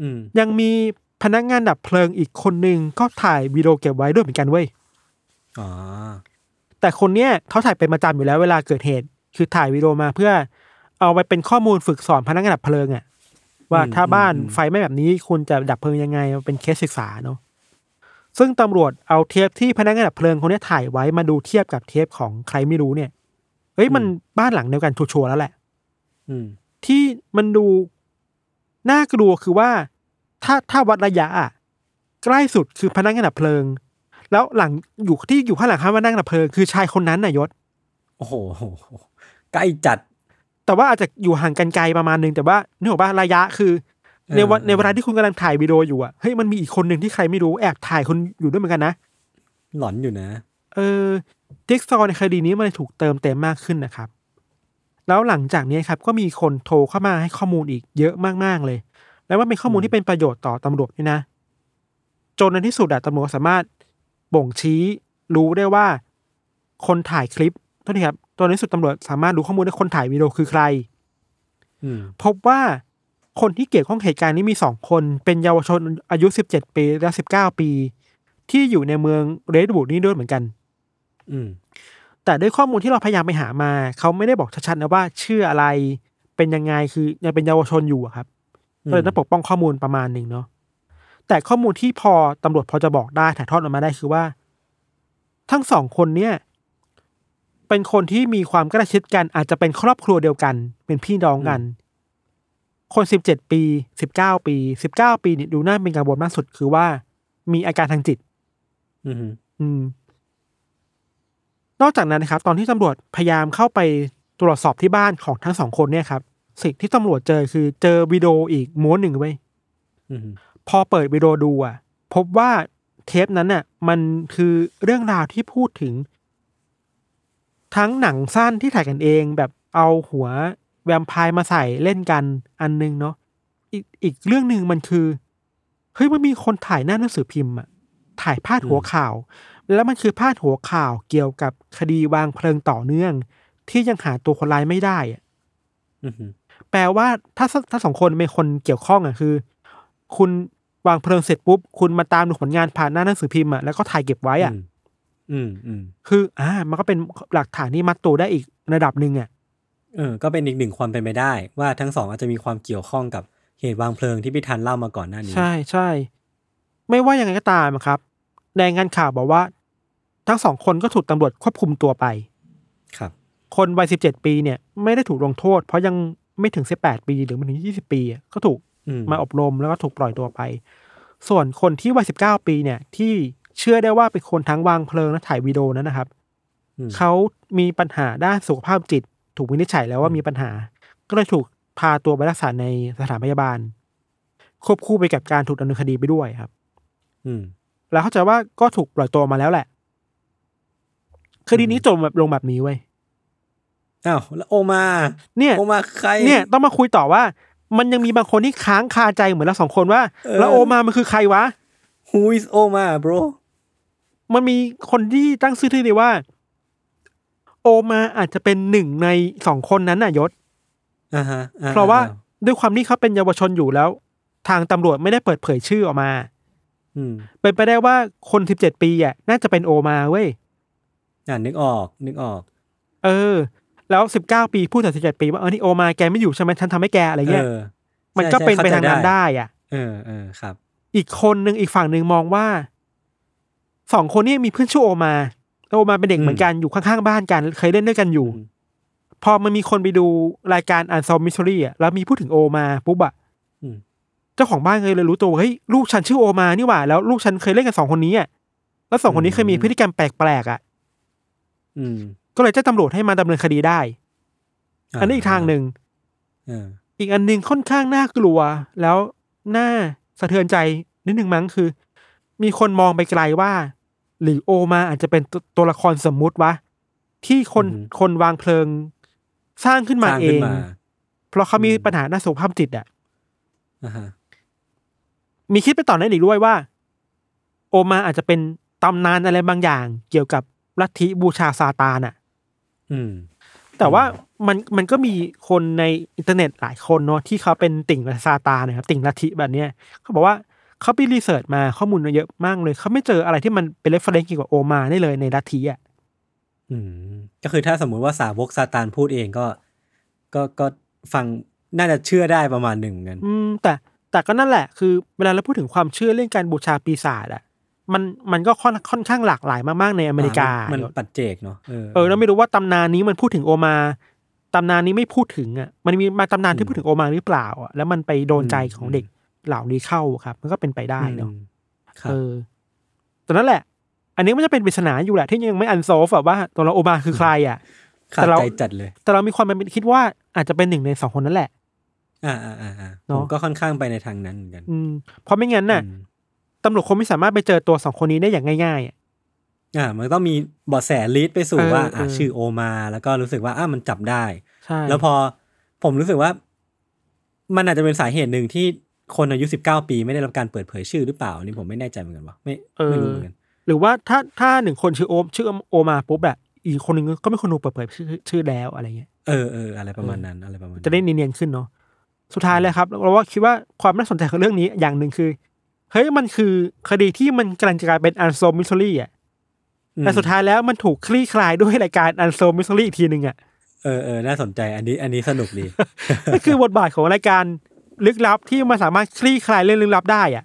[0.00, 0.70] อืมยังมี
[1.22, 4.66] พนักงานดับเพลิงอีกคนหนึ่งก็ถ่ายวิดีโอเก็บไว้ด้วยเหมือนกันเว้ย
[5.58, 5.68] อ๋อ
[6.80, 9.06] แต่คนเนี้ยเขาถ่ายเป็นประจำอยู่แล้วเวลาเกิดเหตุ
[9.36, 10.30] คือถ่ายวิดีโอมาเพื่อ
[11.00, 13.04] เอาไปเป็นข้อมูลฝึกสอนพนักงานดับเพลิงอะ
[13.72, 17.38] ว่าถ้าบ้านไฟไหม้แบบนี้คุณจะดับเพลิงยังไงมันเป็นเคสศึกษาเนาะ
[18.38, 23.10] ซึ่งตำรวจเอาเทปที่พนักงานดับเพลิงคนเนี้ยถ่ายไว้มาดูเทียบกับเทปของใครไม่รู้เนี่ย
[23.74, 24.04] เฮ้ยมัน
[24.38, 25.52] บ้านหลังเดียวกันชัวร์ๆแล้วแหละ
[26.28, 26.46] อืม
[26.86, 27.02] ที่
[27.36, 27.66] มันดู
[28.90, 29.70] น่ากลัวคือว่า
[30.44, 31.50] ถ้าถ้าวัดระยะอะ
[32.24, 33.64] ใกล้สุดคือพนักงานดับเพลิง
[34.32, 34.70] แล้วหลัง
[35.04, 37.48] อยู่ที่อยู่ข้างหลังข้างพนักงานดับเพลิงคือชายคนนั้นน่ะยศ
[38.18, 38.34] โอ้โห
[39.52, 39.98] ใกล้จัด
[40.66, 43.72] แต่ว่าอาจจะอยู่ห่างกันไกลประมาณนึงแต่ว่านึกออกว่าระยะคือ
[44.36, 48.92] ในวันเออในเวลาที่คุณกำลังถ่ายวิดีโออยู่อะเฮ้ยมันมีอีกคนหนึ่งที่ใครไม่รู้แอบถ่ายคนอยู่ด้วยเหมือนกันนะ
[49.78, 50.28] หลอนอยู่นะ
[50.74, 51.06] เออ
[51.68, 54.08] จิ๊กซอว์ในคดีนี้มันเลยถูกเติมเต็มมากขึ้นนะครับ
[55.08, 58.14] แล้วหลังจากนี้ครับ ก็มีคนโทรเข้ามาให้ข้อมูลอีกเยอะ
[58.44, 58.78] มากๆเลย
[59.30, 61.18] แล้วว่าเป็นข้อมูลที่เป็นประโยชน์ต่อตำรวจด้วยนะ
[62.40, 63.62] จนในที่สุดอะตำรวจสามารถ
[64.34, 64.82] บ่งชี้
[65.34, 65.86] รู้ได้ว่า
[66.86, 67.52] คนถ่ายคลิป
[67.82, 70.62] โทษทีครับจนในที่สุดตำรวจสามารถรู้ข้อมูลได้คนถ่ายวิดีโอคือใคร
[71.82, 72.60] อืมพบว่า
[73.40, 77.70] คนที่เกี่ยวข้องเหตุการณ์นี้มีสองคน เป็นเยาวชนอายุสิบเจ็ดปีและสิบเก้าปี
[78.50, 80.42] ที่อยู่ในเมืองเรดบูดนี่ด้วยเหมือนกัน
[81.30, 81.48] อืม
[82.24, 85.64] แต่ด้วยข้อมูลที่เราพยายามไปหามา เขาไม่ได้บอกชัดๆนะว่าชื่ออะไร
[86.36, 88.26] เป็นยังไงคือยังเป็นเยาวชนอยู่อะครับ
[88.88, 90.46] ก็เลยต้องปกป้องข้อมูลประมาณหนึ่งเนาะ
[91.28, 92.12] แต่ข้อมูลที่พอ
[92.44, 94.22] ตำรวจพอจะบอกได้ถ่ายทอดออกมาได้คือว่า
[95.50, 96.34] ทั้งสองคนเนี่ย
[97.68, 100.54] เป็นคนที่มีความใกล้ชิดกัน อาจจะเป็นครอบครัวเดียวกัน
[100.86, 101.60] เป็นพี่น้องกัน
[102.94, 103.62] คนสิบเจ็ดปี
[104.00, 106.86] สิบเก้าปีสิบเก้าปีนี่ดูน่าเป็นกังวลมากสุดคือว่า
[107.52, 108.18] มีอาการทางจิต
[109.06, 109.26] อืม
[109.60, 109.80] อืม
[111.82, 113.80] นอกจากนั้นนะครับ ตอนที่ตำรวจพยายามเข้าไป
[114.40, 116.22] ตรวจสอบที่บ้านของทั้งสองคนเนี่ยครับ
[116.62, 119.34] สิ่งที่ตำรวจเจอคือเจอวิดีโออีกม้วนหนึ่งไว้ย
[120.10, 120.28] อืม
[120.68, 121.76] พอเปิดวิดีโอดูอะ
[122.14, 122.50] พบว่า
[123.06, 124.00] เทปนั้นน่ะ มัน
[124.34, 124.52] คือ
[124.84, 125.94] เรื่องราวที่พูดถึง
[127.76, 130.26] ทั้งหนังสั้นที่ถ่ายกันเองแบบเอาหัว
[130.84, 132.24] แวมไพร์มาใส่เล่นกัน
[132.60, 133.14] อันหนึงเนาะ
[133.72, 135.06] อีกอีกเรื่องหนึ่งมันคือ
[135.94, 137.68] เฮ้ยมันมีคนถ่ายหน้าหนังสือพิมพ์อะ
[138.22, 139.14] ถ่ายพาดหัวข่าว
[139.72, 143.12] แล้วมันคือพาดหัวข่าวเกี่ยวกับคดีวางเพลิงต่อเนื่อง
[143.70, 145.22] ที่ยังหาตัวคนร้ายไม่ได้อะ
[146.04, 146.30] อือหือ
[146.70, 147.06] แปลว่า
[147.38, 149.34] ถ้าถ้าสองคนเป็นคนเกี่ยวข้องอะคือ
[150.16, 150.30] คุณ
[150.88, 154.56] วางเพลิงเสร็จปุ๊บ คุณมาตามดูผลงานผ่านหน้าหนังสือพิมพ์อะแล้วก็ถ่ายเก็บไว้อะม
[155.32, 156.98] อืมอืมคือ อ่า มันก็เป็น
[157.34, 158.44] หลักฐานที่มัดตัวได้อีก
[158.74, 159.28] ระดับหนึ่งอะ
[159.96, 163.22] เออ ก็เป็นอีกหนึ่งความเป็นไปได้ ว่าทั้งสองอาจจะมีความเกี่ยวข้องกับ
[163.60, 165.88] เหตุวางเพลิงที่พี่ทันเล่ามาก่อนหน้านี้ ใช่ใช่
[166.88, 167.98] ไม่ว่ายังไงก็ตามอะครับ
[168.60, 169.42] รายงานข่าวบอกว่า
[170.28, 172.06] ทั้งสองคนก็ถูกตำรวจควบคุมตัวไป
[172.98, 173.10] ครับ
[173.56, 175.94] คนวัยสิบเจ็ดปีเนี่ย ไม่ได้ถูกลงโทษ เพราะยัง
[176.40, 180.40] ไม่ถึงสิบแปดปี หรือไม่ถึงยี่สิบปีอะก็ถูกอืมมาอบรมแล้วก็ถูกปล่อยตัวไป
[181.28, 183.12] ส่วนคนที่วัยสิบเก้าปีเนี่ย ที่
[183.58, 186.08] เชื่อได้ว่าเป็นคนทั้งวางเพลิงและถ่ายวิดีโอนั้นนะครับ
[186.78, 187.12] อืมเขา
[187.58, 189.02] มีปัญหาด้านสุขภาพจิต
[189.36, 190.50] ถูกวินิจฉัยแล้วว่ามีปัญหา
[191.08, 191.44] ก็เลยถูก
[191.78, 192.64] พาตัวไปรักษาใน
[193.00, 193.58] สถานพยาบาล
[194.64, 196.50] ควบคู่ไปกับการถูกดำเนินคดีไปด้วยครับ
[197.26, 197.42] อืม
[197.92, 199.66] แล้วเข้าใจว่าก็ถูกปล่อยตัวมาแล้วแหละ
[201.50, 202.76] คดีนี้จบแบบลงแบบนี้เว้ย
[204.06, 204.82] อ้าวแล้วโอมา
[205.38, 207.22] เนี่ยโอมาใครเนี่ยต้องมาคุยต่อว่า
[207.78, 211.44] มันยังมีบางคนที่ค้างคาใจเหมือนเราสองคนว่าเออแล้วโอมามันคือใครวะ
[212.10, 213.18] Who is โอมา bro
[214.34, 214.56] มันมี
[214.90, 216.10] คนที่ตั้งชื่อที่เรียกว่า
[217.62, 219.08] โอมาอาจจะเป็นหนึ่งใน
[219.46, 220.30] สองคนนั้นน่ะยศ
[221.16, 222.14] อ่าฮะอ่เพราะว่าอ่
[222.46, 223.88] ด้วยความที่เขาเป็นเยาวชนอยู่แล้ว
[224.48, 226.10] ทางตำรวจไม่ได้เปิดเผยชื่อออกมา
[226.96, 227.96] อืมเป็นไปได้ว่า
[228.30, 230.26] คนสิบเจ็ดปีอะน่าจะเป็นโอมาเว้ย
[231.28, 232.40] อ่านึกออก นึกออก
[233.04, 233.34] เออ
[233.90, 237.58] แล้วสิบเก้าปีพูดแต่สิบเจ็ดปีว่าเออนี่โอมาแกไม่อยู่ใช่ไหมฉันทำให้แกอะไรเงี้ยเออ
[238.16, 240.54] มันก็ใช่เป็นไปเข้ทางนั้นได้อะ เออเออครับ
[240.96, 242.46] อีกคนหนึ่งอีกฝั่งหนึ่งมองว่า
[243.92, 245.14] สองคนนี้มีเพื่อนชื่อโอมา
[245.68, 248.46] แล้วโอมาเป็นเด็กอืมเหมือนกันอยู่ข้างๆบ้านกันเคยเล่นด้วยกันอยู่อืม
[249.24, 250.06] พอมันมีคนไปดู
[250.54, 253.12] รายการอันซอมมิส r รี่อะแล้วมีพูดถึงโอมาปุ๊บอะ
[253.62, 253.76] อืม
[254.34, 258.26] เจ้าของบ้านเลยเลยรู้ตัวว่าเฮ้ยลูกฉันชื่อโอมานี่หว่า แล้วลูกฉันเคยเล่นกับสองคนนี้อะ
[258.88, 260.60] แล้วสองคนนี้เคยมีพฤติกรรมแปลกๆอะ
[261.78, 261.98] อืม
[262.36, 263.80] ก็เลยแจ้งตำรวจให้มาดำเนินคดีได้
[265.00, 265.62] อันนี้อีกทางหนึ่ง
[266.46, 266.66] เออ
[266.98, 268.38] อีกอันหนึ่งค่อนข้างน่ากลัว
[268.80, 268.96] แล้ว
[269.56, 269.68] น่า
[270.20, 270.56] สะเทือนใจ
[271.06, 271.68] นิดหนึ่งมั้งคือ
[272.42, 273.52] มีคนมองไปไกลว่า
[274.22, 276.52] หรือโอมาอาจจะเป็นตัวตัวละครสมมุติวะ
[277.26, 277.66] ที่คน
[278.00, 278.66] คนวางเพลิง
[279.64, 280.54] สร้างขึ้นมาสร้างเอขึ้นงมา
[281.30, 282.86] เพราะเขามีอืมปัญหาด้านสุขภาพจิตอะ
[283.84, 284.06] อ่าฮะ
[285.52, 286.54] มีคิดไปต่อนั้นอีกด้วยว่า
[287.70, 288.38] โอมาอาจจะเป็น
[288.82, 290.42] ตำนานอะไรบางอย่าง เกี่ยวกับ
[290.80, 292.14] ลัทธิบูชาซาตานอะ
[292.92, 293.12] อืม
[293.78, 294.04] แต่ว่า
[294.46, 295.14] มันมันก็มี
[295.48, 295.84] คนใน
[296.18, 299.68] อินเทอร์เน็ตหลายคนเนาะที่เขาเป็นติ่งซาตานนะครับ ติ่งลัทธิแบบเนี้ย
[300.02, 300.36] เขาบอกว่า
[300.82, 305.78] เขาไป research มาข้อมูลมาเยอะมากเลย เขาไม่เจออะไรที่มันเป็น reference เกี่ยวกับโอมาได้เลยในลัทธิอะ
[306.70, 306.76] อื
[307.10, 307.12] ม
[307.42, 309.46] ก็คือถ้าสมมุติว่าสาวกซาตานพูดเองก็
[310.34, 310.66] ก็ก็
[311.12, 311.24] ฟัง
[311.78, 313.72] น่าจะเชื่อได้ประมาณหนึ่งเหมือนกัน อืม แต่
[314.12, 317.42] แต่ก็นั่นแหละคือเวลาเราพูดถึงความเชื่อเรื่องการบูชาปีศาจอะ
[317.92, 323.74] มันมันก็ค่อนค่อนข้างหลากหลายมากๆในอเมริกา มันปัจเจกเนาะเออเออแล้วไม่รู้ว่าตำนานนี้มันพูดถึงโอมา
[324.54, 329.04] ตำนานนี้ไม่พูดถึงอะมันมีมาตำนานที่พูดถึงโอมาหรือเปล่าอะแล้วมันไปโดนใจของเด็ก
[329.46, 331.38] เหล่านี้เข้าครับ มันก็เป็นไปได้เนาะอืม
[332.00, 332.30] ครับเออ
[333.24, 333.62] แต่นั่นแหละ
[334.16, 337.58] อันนี้มันจะเป็นปริศนาอยู่แหละที่ยังไม่อันโซฟอะว่าตัวเราโอมาคือใครอะ
[338.14, 340.00] ขาดแต่เราใจจัดเลย แต่เรามีความเป็นคิดว่า
[340.36, 341.50] อาจจะเป็นหนึ่งในสองคนนั่นแหละ
[342.26, 344.90] อ่าอ่าอ่าอ่าเนผอะมก็ค่อนข้างไปในทางนั้นเหมือนกัน อืม
[345.22, 345.98] เพราะไม่งั้นน่ะอืม
[346.64, 348.96] ตำรวจคงไม่สามารถไปเจอตัวสองคนนี้ได้อย่างง่ายๆอะ
[349.78, 350.34] อ่ามันต้องมี
[350.68, 354.24] เบาะแสลีดไปสู่เออว่าเออ่าอชื่อโอมา แล้วก็รู้สึกว่าอ่ามันจับได้
[354.64, 355.12] ใช่แล้วพอ
[355.82, 356.30] ผมรู้สึกว่า
[357.56, 358.66] มันอาจจะเป็นสาเหตุหนึ่งที่
[359.16, 363.34] คนอายุสิบเก้าปีไม่ได้รับการเปิดเผยชื่อหรือเปล่าอันนี่ผมไม่แน่ใจเหมือนกันว่าไม่เอไม่อรู้เหมือนกัน
[363.66, 371.66] หรือว่าถ้าถ้าหนึ่งคนชื่อโอมชื่อโอมาปุ๊บแบบอีกคนหนึ่งก็ไม่คนดูเปิดเผยชื่อชื่อแล้วอะไรเงี้ยเออเอออะไรประมาณนั้นอะไรประมาณนั้นจะได้เนียนๆขึ้นเนาะ
[372.34, 375.28] สุดท้ายเลยครับเราว่าคิดว่าความน่าสนใจของเรื่องนี้อย่างหนึ่งคือ
[375.92, 376.52] เฮ้ยมันคือ
[376.90, 379.10] คดีที่มันกำลังจะกลายเป็นอันโซมิส r รี่อะ
[379.96, 383.36] อืมแต่สุดท้ายแล้วมันถูกคลี่คลายด้วยรายการอันโซมิส r รี่อีกทีหนึ่งอะ
[383.84, 385.64] เออเออน่าสนใจอันนี้อันนี้สนุกดี
[386.32, 387.44] นั่นคือบทบาทของรายการ
[388.06, 390.44] ลึกลับที่มันสามารถคลี่คลายเรื่องลึกลับได้อะ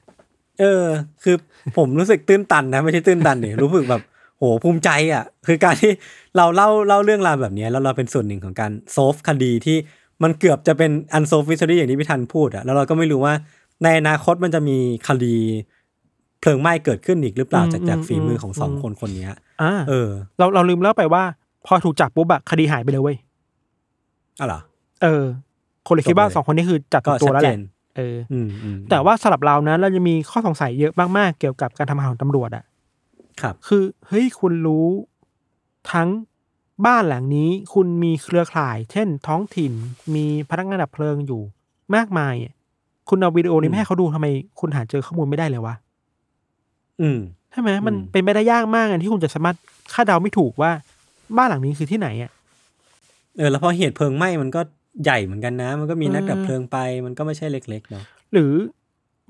[0.59, 0.85] เออ
[1.23, 1.35] คือ
[1.77, 4.01] ผมรู้สึกตื้นตันนะไม่ใช่ตื้นตันดิรู้สึกแบบ
[4.37, 5.91] โหภูมิใจอะ คือการที่
[6.37, 9.77] เราเล่าเล่าเรื่องราวแบบเนี้ยแล้วเราเป็นส่วนหนึ่งของการ solve คดีที่
[10.23, 13.33] มันเกือบจะเป็น unsolved mystery อย่างที่พี่ทันพูดอะแล้วเราก็ไม่รู้ว่า
[13.83, 15.35] ในอนาคตมันจะมีคดี
[16.39, 19.29] เพลิงไหม้เกิดขึ้นอีกหรือเปล่าอืมจากจากอืมฝีมือของสองอืมคนคนเนี้ย
[19.61, 21.23] อ่าเออ เราเราลืมเล่าไปว่า
[21.65, 23.17] พอถูกจับปุ๊บอะคดีหายไปเลยเว้ย
[24.39, 24.59] อะเหรอ
[25.03, 25.23] เออ
[25.87, 27.61] คนเลยคิดว่าจบเลยสองคนนี้คือจับก็ตัวชัดแล้วเจแหละน
[27.97, 32.63] เอออืมอืมแต่ว่าสำหรับเรานะเราจะมีข้อสงสัยเยอะมากๆ เกี่ยวกับการทำงานของตำรวจอะ
[33.41, 34.87] ครับ คือเฮ้ยคุณรู้
[35.91, 36.09] ทั้ง
[36.85, 39.71] บ้านหลังนี้ คุณมีเครือข่าย เช่น ท้องถิ่น
[40.15, 41.41] มีพนักงานดับเพลิงอยู่
[41.95, 42.53] มากมายอะ
[43.09, 44.27] คุณเอาวิดีโอนี้อืมไม่ให้เขาดูทำไม
[44.59, 45.75] คุณหาเจอข้อมูลไม่ได้เลยวะ
[47.01, 47.19] อืม
[47.51, 49.57] ใช่ไหมมันอืมเป็นไปได้ยากมากอะที่คุณจะสามารถ
[49.93, 50.71] คาดเดาไม่ถูกว่า
[51.37, 52.31] บ้านหลังนี้คือที่ไหนอะ
[53.37, 54.61] เออแล้วพอเหตุเพลิงไหม้มันก็
[55.03, 58.03] ใหญ่เหมือนกันนะ มันก็มีนักเออดับเพลิงไป มันก็ไม่ใช่เล็กๆเนาะ
[58.33, 58.53] หรือ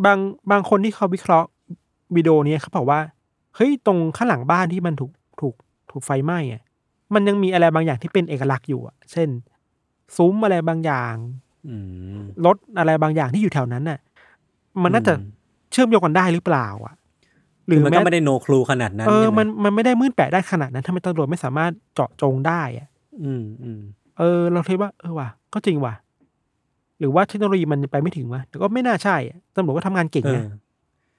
[0.06, 0.20] บาง
[0.52, 1.50] บางคนที่เขาวิเคราะห์
[2.16, 3.00] วิดีโอนี้เขาบอกว่า
[3.56, 5.12] เฮ้ยตรงข้างหลังบ้านที่มันถูก
[5.42, 5.56] ถูก
[5.92, 6.62] ถูกไฟไหม้อะ
[7.14, 9.30] มันยังมีอะไรบางอย่างที่เป็นเอกลักษณ์อยู่อะ เช่น
[10.18, 11.45] ซุ้มอะไรบางอย่างอืม
[12.46, 14.00] รถอะไรบางอย่างที่อยู่แถวนั้นน่ะ
[14.84, 15.24] มันน่าจะอืม
[15.72, 16.96] เชื่อมโยงกันได้หรือเปล่า อะ
[17.68, 22.88] หหรืรืออมันแม้ก็ไม่ได้โนครูขนาดนั้นเออใช่ไหมันมันไม่ได้มืดแปดได้ขนาดนั้นทำไมตำรวจไม่สามารถเจาะจงได้อะ
[23.24, 23.82] อืมอืม
[24.20, 25.94] เออ เราคิดว่าเออว่ะก็จริงว่ะ
[27.00, 30.48] หรือว่าเทคโนโลยีมันไปไม่ถึงวะแต่ก็ไม่น่าใช่อะตำรวจก็ทำงานเก่งเอนะอ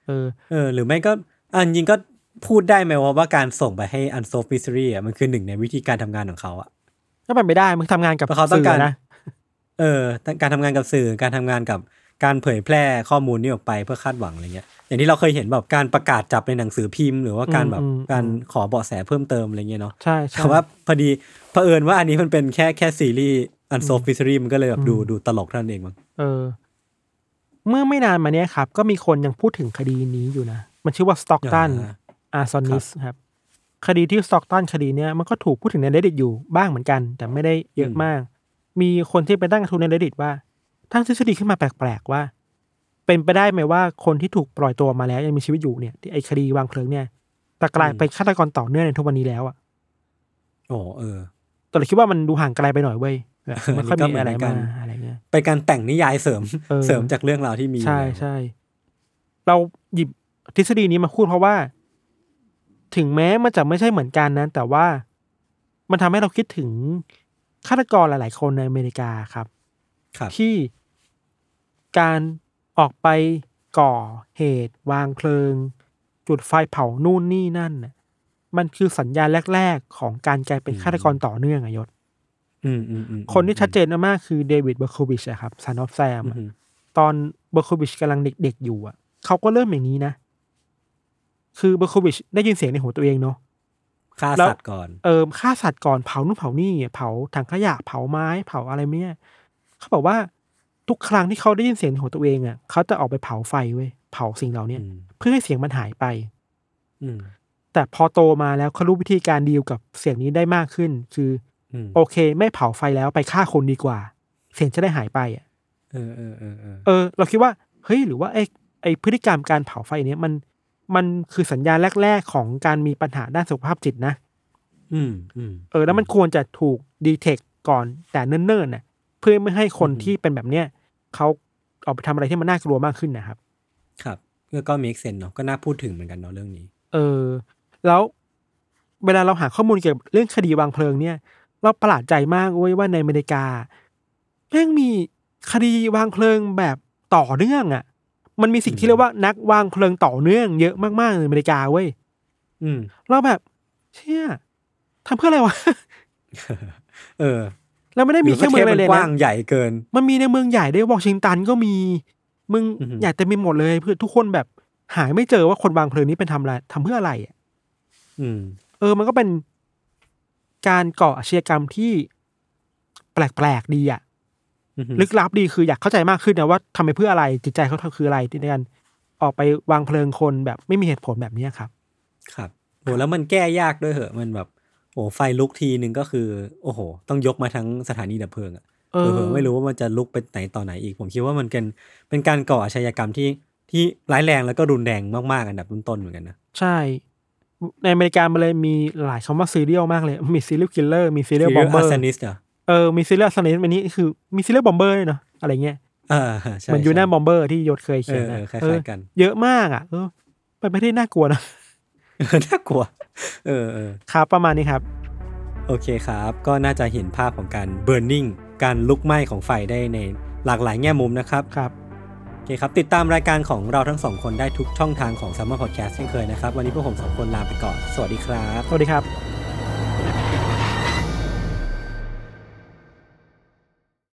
[0.05, 1.11] เออ เออ หรือไม่ก็
[1.53, 1.95] อันจริงก็
[2.47, 6.69] พูดได้ไหมว่าว่าการส่งไปให้ unsolved mystery อะมันคือหนึ่งในวิธีการทำงานของเขาอะ
[7.27, 8.93] ก็เป็นไปได้มึงทำงานกับเพราะเขาต้องสื่การนะ
[9.79, 10.01] เออ
[10.41, 11.79] การทำงานกับสื่อการทำงานกับ
[12.23, 21.09] การเผยแพร่ข้อมูลนี้ออกไปเพื่อคาดหวังอะไรเงี้ยอย่างที่เราเคยเห็นแบบการประกาศจับในหนังสือพิมพ์ หรือว่าการแบบอืมอืมการขอเบาะแสเพิ่มเติมอะไรเงี้ยเนาะใช่ใช่แต่ว่าพอดี
[21.51, 23.43] เผอิญว่าอันนี้มันเป็นแค่แค่ซีรีส์
[23.75, 26.41] unsolved mystery มันก็เลยแบบดูดูตลกเท่านั้นเองมั้งเออ
[27.69, 31.93] เมื่อไม่นานมาเนี้ยครับ ก็มีคนยังพูดถึงคดีนี้อยู่นะ มันชื่อว่าสต็อกตันอ่า
[32.33, 33.15] อาร์ซอนิสครับ
[33.87, 38.19] คดีที่สต็อกตันคดีเนี้ยมันก็ถูกพูดถึงใน reddit อยู่บ้างเหมือนกัน แต่ไม่ได้เยอะมาก
[38.81, 40.31] มีคนที่ไปตั้งกระทู้ใน reddit ว่า
[40.91, 42.21] ตั้งทฤษฎีขึ้นมาแปลกๆว่า
[43.05, 47.05] เป็นไปได้ไหมว่าคนที่ถูกปล่อยตัวมาแล้วยังมีชีวิตอยู่เนี่ยที่ไอคดีวางเพลิงเนี่ย
[47.59, 49.55] แต่กลายเป็นฆาตกรต่อเนื่องในทุกวันนี้แล้วอะ
[50.69, 51.17] โอ้เออ
[51.69, 53.15] แต่เราคิดว่ามันดูห่างไกลไปหน่อยเว้ย
[53.47, 58.35] แบบไม่ค่อยอันนี้ก็เหมือนมีอะไรกัมานอะไรเงี้ยเป็นการแต่งนิยายเสริมเออเสริมจากเรื่องราวที่มีอยู่ใช่แล้วใช่
[59.47, 59.55] เรา
[59.95, 60.09] หยิบ
[60.55, 61.55] ทฤษฎีนี้มาพูดเพราะว่า
[62.95, 64.85] ถึงแม้มันจะไม่ใช่เหมือนกันนะแต่ว่า
[65.91, 66.69] มันทำให้เราคิดถึง
[67.67, 69.47] ฆาตกรหลาย ๆ คนในอเมริกาครับ
[70.17, 70.55] ครับ ที่
[71.99, 72.19] การ
[72.79, 73.07] ออกไป
[73.79, 73.93] ก่อ
[74.37, 75.53] เหตุ วางเพลิง
[76.27, 77.93] จุดไฟเผานู่นนี่นั่นน่ะ
[78.57, 81.87] มันคือสัญญาณแรก ๆ ของการกลายเป็นฆาตกรต่อเนื่องอะยศ
[82.65, 86.49] อืมอืมอืมคนที่ชัดเจนมากๆคือเดวิดเบอร์โควิชอะครับซันอฟแซมอืม
[86.97, 87.13] ตอน
[87.51, 88.95] เบอร์โควิชกำลังเด็ก ๆ อยู่อะ
[89.25, 90.13] เขาก็เริ่มอย่างนี้นะ
[91.59, 93.35] คือเบอร์โควิชได้ยินเสียงในหัวตัวเองเนาะ
[94.21, 99.13] ฆ่าแล้วสัตว์ก่อน เออฆ่าสัตว์ก่อนเผานู่นเผานี่เผาถังขยะเผาไม้เผาอะไรเนี่ย
[99.79, 100.17] เขาบอกว่า
[100.89, 106.05] ทุกครั้งที่เขาได้ยินเสียงในหัวตัวเองอะเขาจะออกไปเผาไฟเว้ยเผาสิ่งเหล่าเนี้ยอืมเพื่อให้เสียงมันหายไป
[107.03, 107.19] อืม
[107.73, 111.31] แต่พอโตมาแล้วเขารู้วิธีการดีลกับเสียงนี้ได้มากขึ้น คือ
[111.73, 113.97] อืมโอเค ไม่เผาไฟแล้วไปฆ่าคนดีกว่า
[114.55, 115.45] เสียงจะได้หายไปอะ
[115.91, 117.51] เออเออเออเออเออ เราคิดว่า
[117.85, 118.43] เฮ้ย หรือว่าไอ้
[118.81, 120.31] ไอ้พฤติกรรมการเผาไฟเนี้ยมัน
[120.95, 124.13] มันคือสัญญาณแรก ๆ ของการมีปัญหาด้านสุขภาพจิตนะ
[124.93, 127.37] อืมอืมเออ แล้วมันควรจะถูกดีเทค
[127.69, 128.83] ก่อนแต่เนิ่นๆน่ะ
[129.19, 130.65] เพื่อไม่ให้คนอืมที่เป็นแบบเนี้ย
[131.15, 131.27] เขา
[131.85, 133.37] ออกไปทำอะไรที่มันน่ากลัวมากขึ้นนะครับ
[134.03, 134.17] ครับ
[134.53, 137.23] ก็ก็ make sense เนาะก็น่าพูดถึงเหมือนกันเนาะเรื่องนี้ เออ
[137.85, 138.01] แล้ว
[139.05, 141.15] เวลาเราหาข้อมูลเกี่ยวกับเรื่องคดีวางเพลิงเนี่ย
[141.61, 143.43] เราประหลาดใจมากเว้ยว่าในอเมริกา
[144.49, 144.89] แม่งมี
[145.51, 146.77] คดีวางเพลิงแบบ
[147.15, 147.83] ต่อเนื่องอะ่ะ
[148.41, 151.87] มันมีสิ่งที่เรียกว่านักวางเพลิงต่อเนื่องเยอะมากๆในอเมริกาเว้ย
[152.63, 152.79] อืม
[153.09, 153.39] เราแบบ
[153.95, 154.23] เชี่ย
[155.07, 155.55] ทำเพื่ออะไรวะ
[157.19, 157.39] เออ
[157.95, 161.73] เราไม่ได้มีแค่เมืองหรือะไรว่าเลยกว้านะงใหญ่เกิน มันมีในเมืองใหญ่ด้วยวอชิงตันก็มี
[162.53, 164.47] มึงอือหืออยากจะมีหมดเลยเพื่อทุกคนแบบ
[164.95, 167.33] หายไม่เจอว่าคนวางเพลิงนี้เป็นทำอะไรทำเพื่ออะไรอะ
[168.21, 168.39] อืม
[168.79, 169.27] เออ มันก็เป็น
[170.67, 171.91] การก่ออาชญากรรมที่
[173.13, 174.06] แปลกๆดีอะอือหือ
[175.01, 178.61] ลึกลับดีคืออยากเข้าใจมากขึ้นนะว่าทำไปเพื่ออะไรจิตใจเขาทำคืออะไรในการ
[179.21, 181.69] ออกไปวางเพลิงคนแบบไม่มีเหตุผลแบบเนี้ยครับ
[182.35, 182.49] ครับ
[182.81, 184.47] โหแล้วมันแก้ยากด้วยเหอะมันแบบ
[184.93, 186.27] โอ้ไฟลุกทีนึงก็คือ
[186.63, 191.65] โอ้โห ต้องยกมาทั้งสถานีดับเพลิงอะเอเอออไม่รู้ว่ามันจะลุกไปไหนต่อไหนอีก ผมคิดว่ามันเป็น
[192.09, 193.29] เป็นการก่ออาชญากรรมที่
[193.71, 195.01] ที่ร้ายแรงแล้วก็รุนแรง
[195.31, 196.77] มากๆอันดับต้นๆเหมือนกันนะใช่
[197.83, 198.73] ในอเมริกามันเลยมี
[199.07, 202.35] หลายคำว่าซีเรียลมากเลย มีซีเรียลคิลเลอร์มีซีเรียลบอมเบออาร์ร์เซนิสเหรอ
[202.67, 205.77] เออมีซีเรียลสเนนอันนี้คือมีซีเรียลบอมเบอร์ด้วยเนาะอะไรเงี้ย
[206.11, 210.07] เออใช่เหมือนยูใช่น่าบอมเบอร์ที่ยศเคยเอเขียนอเอนะอคล้เออายๆกัน เยอะมากอะ เออ
[210.59, 211.41] เป็นไม่ได้น่ากลัวนะ
[212.47, 212.83] น่ากลัว
[213.47, 214.81] เออเออครับประมาณนี้ครับ
[215.67, 218.25] โอเคครับ ก็น่าจะเห็นภาพของการเบิร์นนิ่ง
[218.63, 219.99] การลุกไหม้ของไฟได้ใน
[220.45, 221.71] หลากหลายแง่มุมนะครับครับ
[222.35, 229.36] โอเคครับ ติดตามรายการของเราทั้งสองคนได้ทุกช่องทางของ Summer Podcast เช่นเคยนะครับ วันนี้พวกผมสองคนลาไปก่อน สวัสดีครับ สวัสดีครับ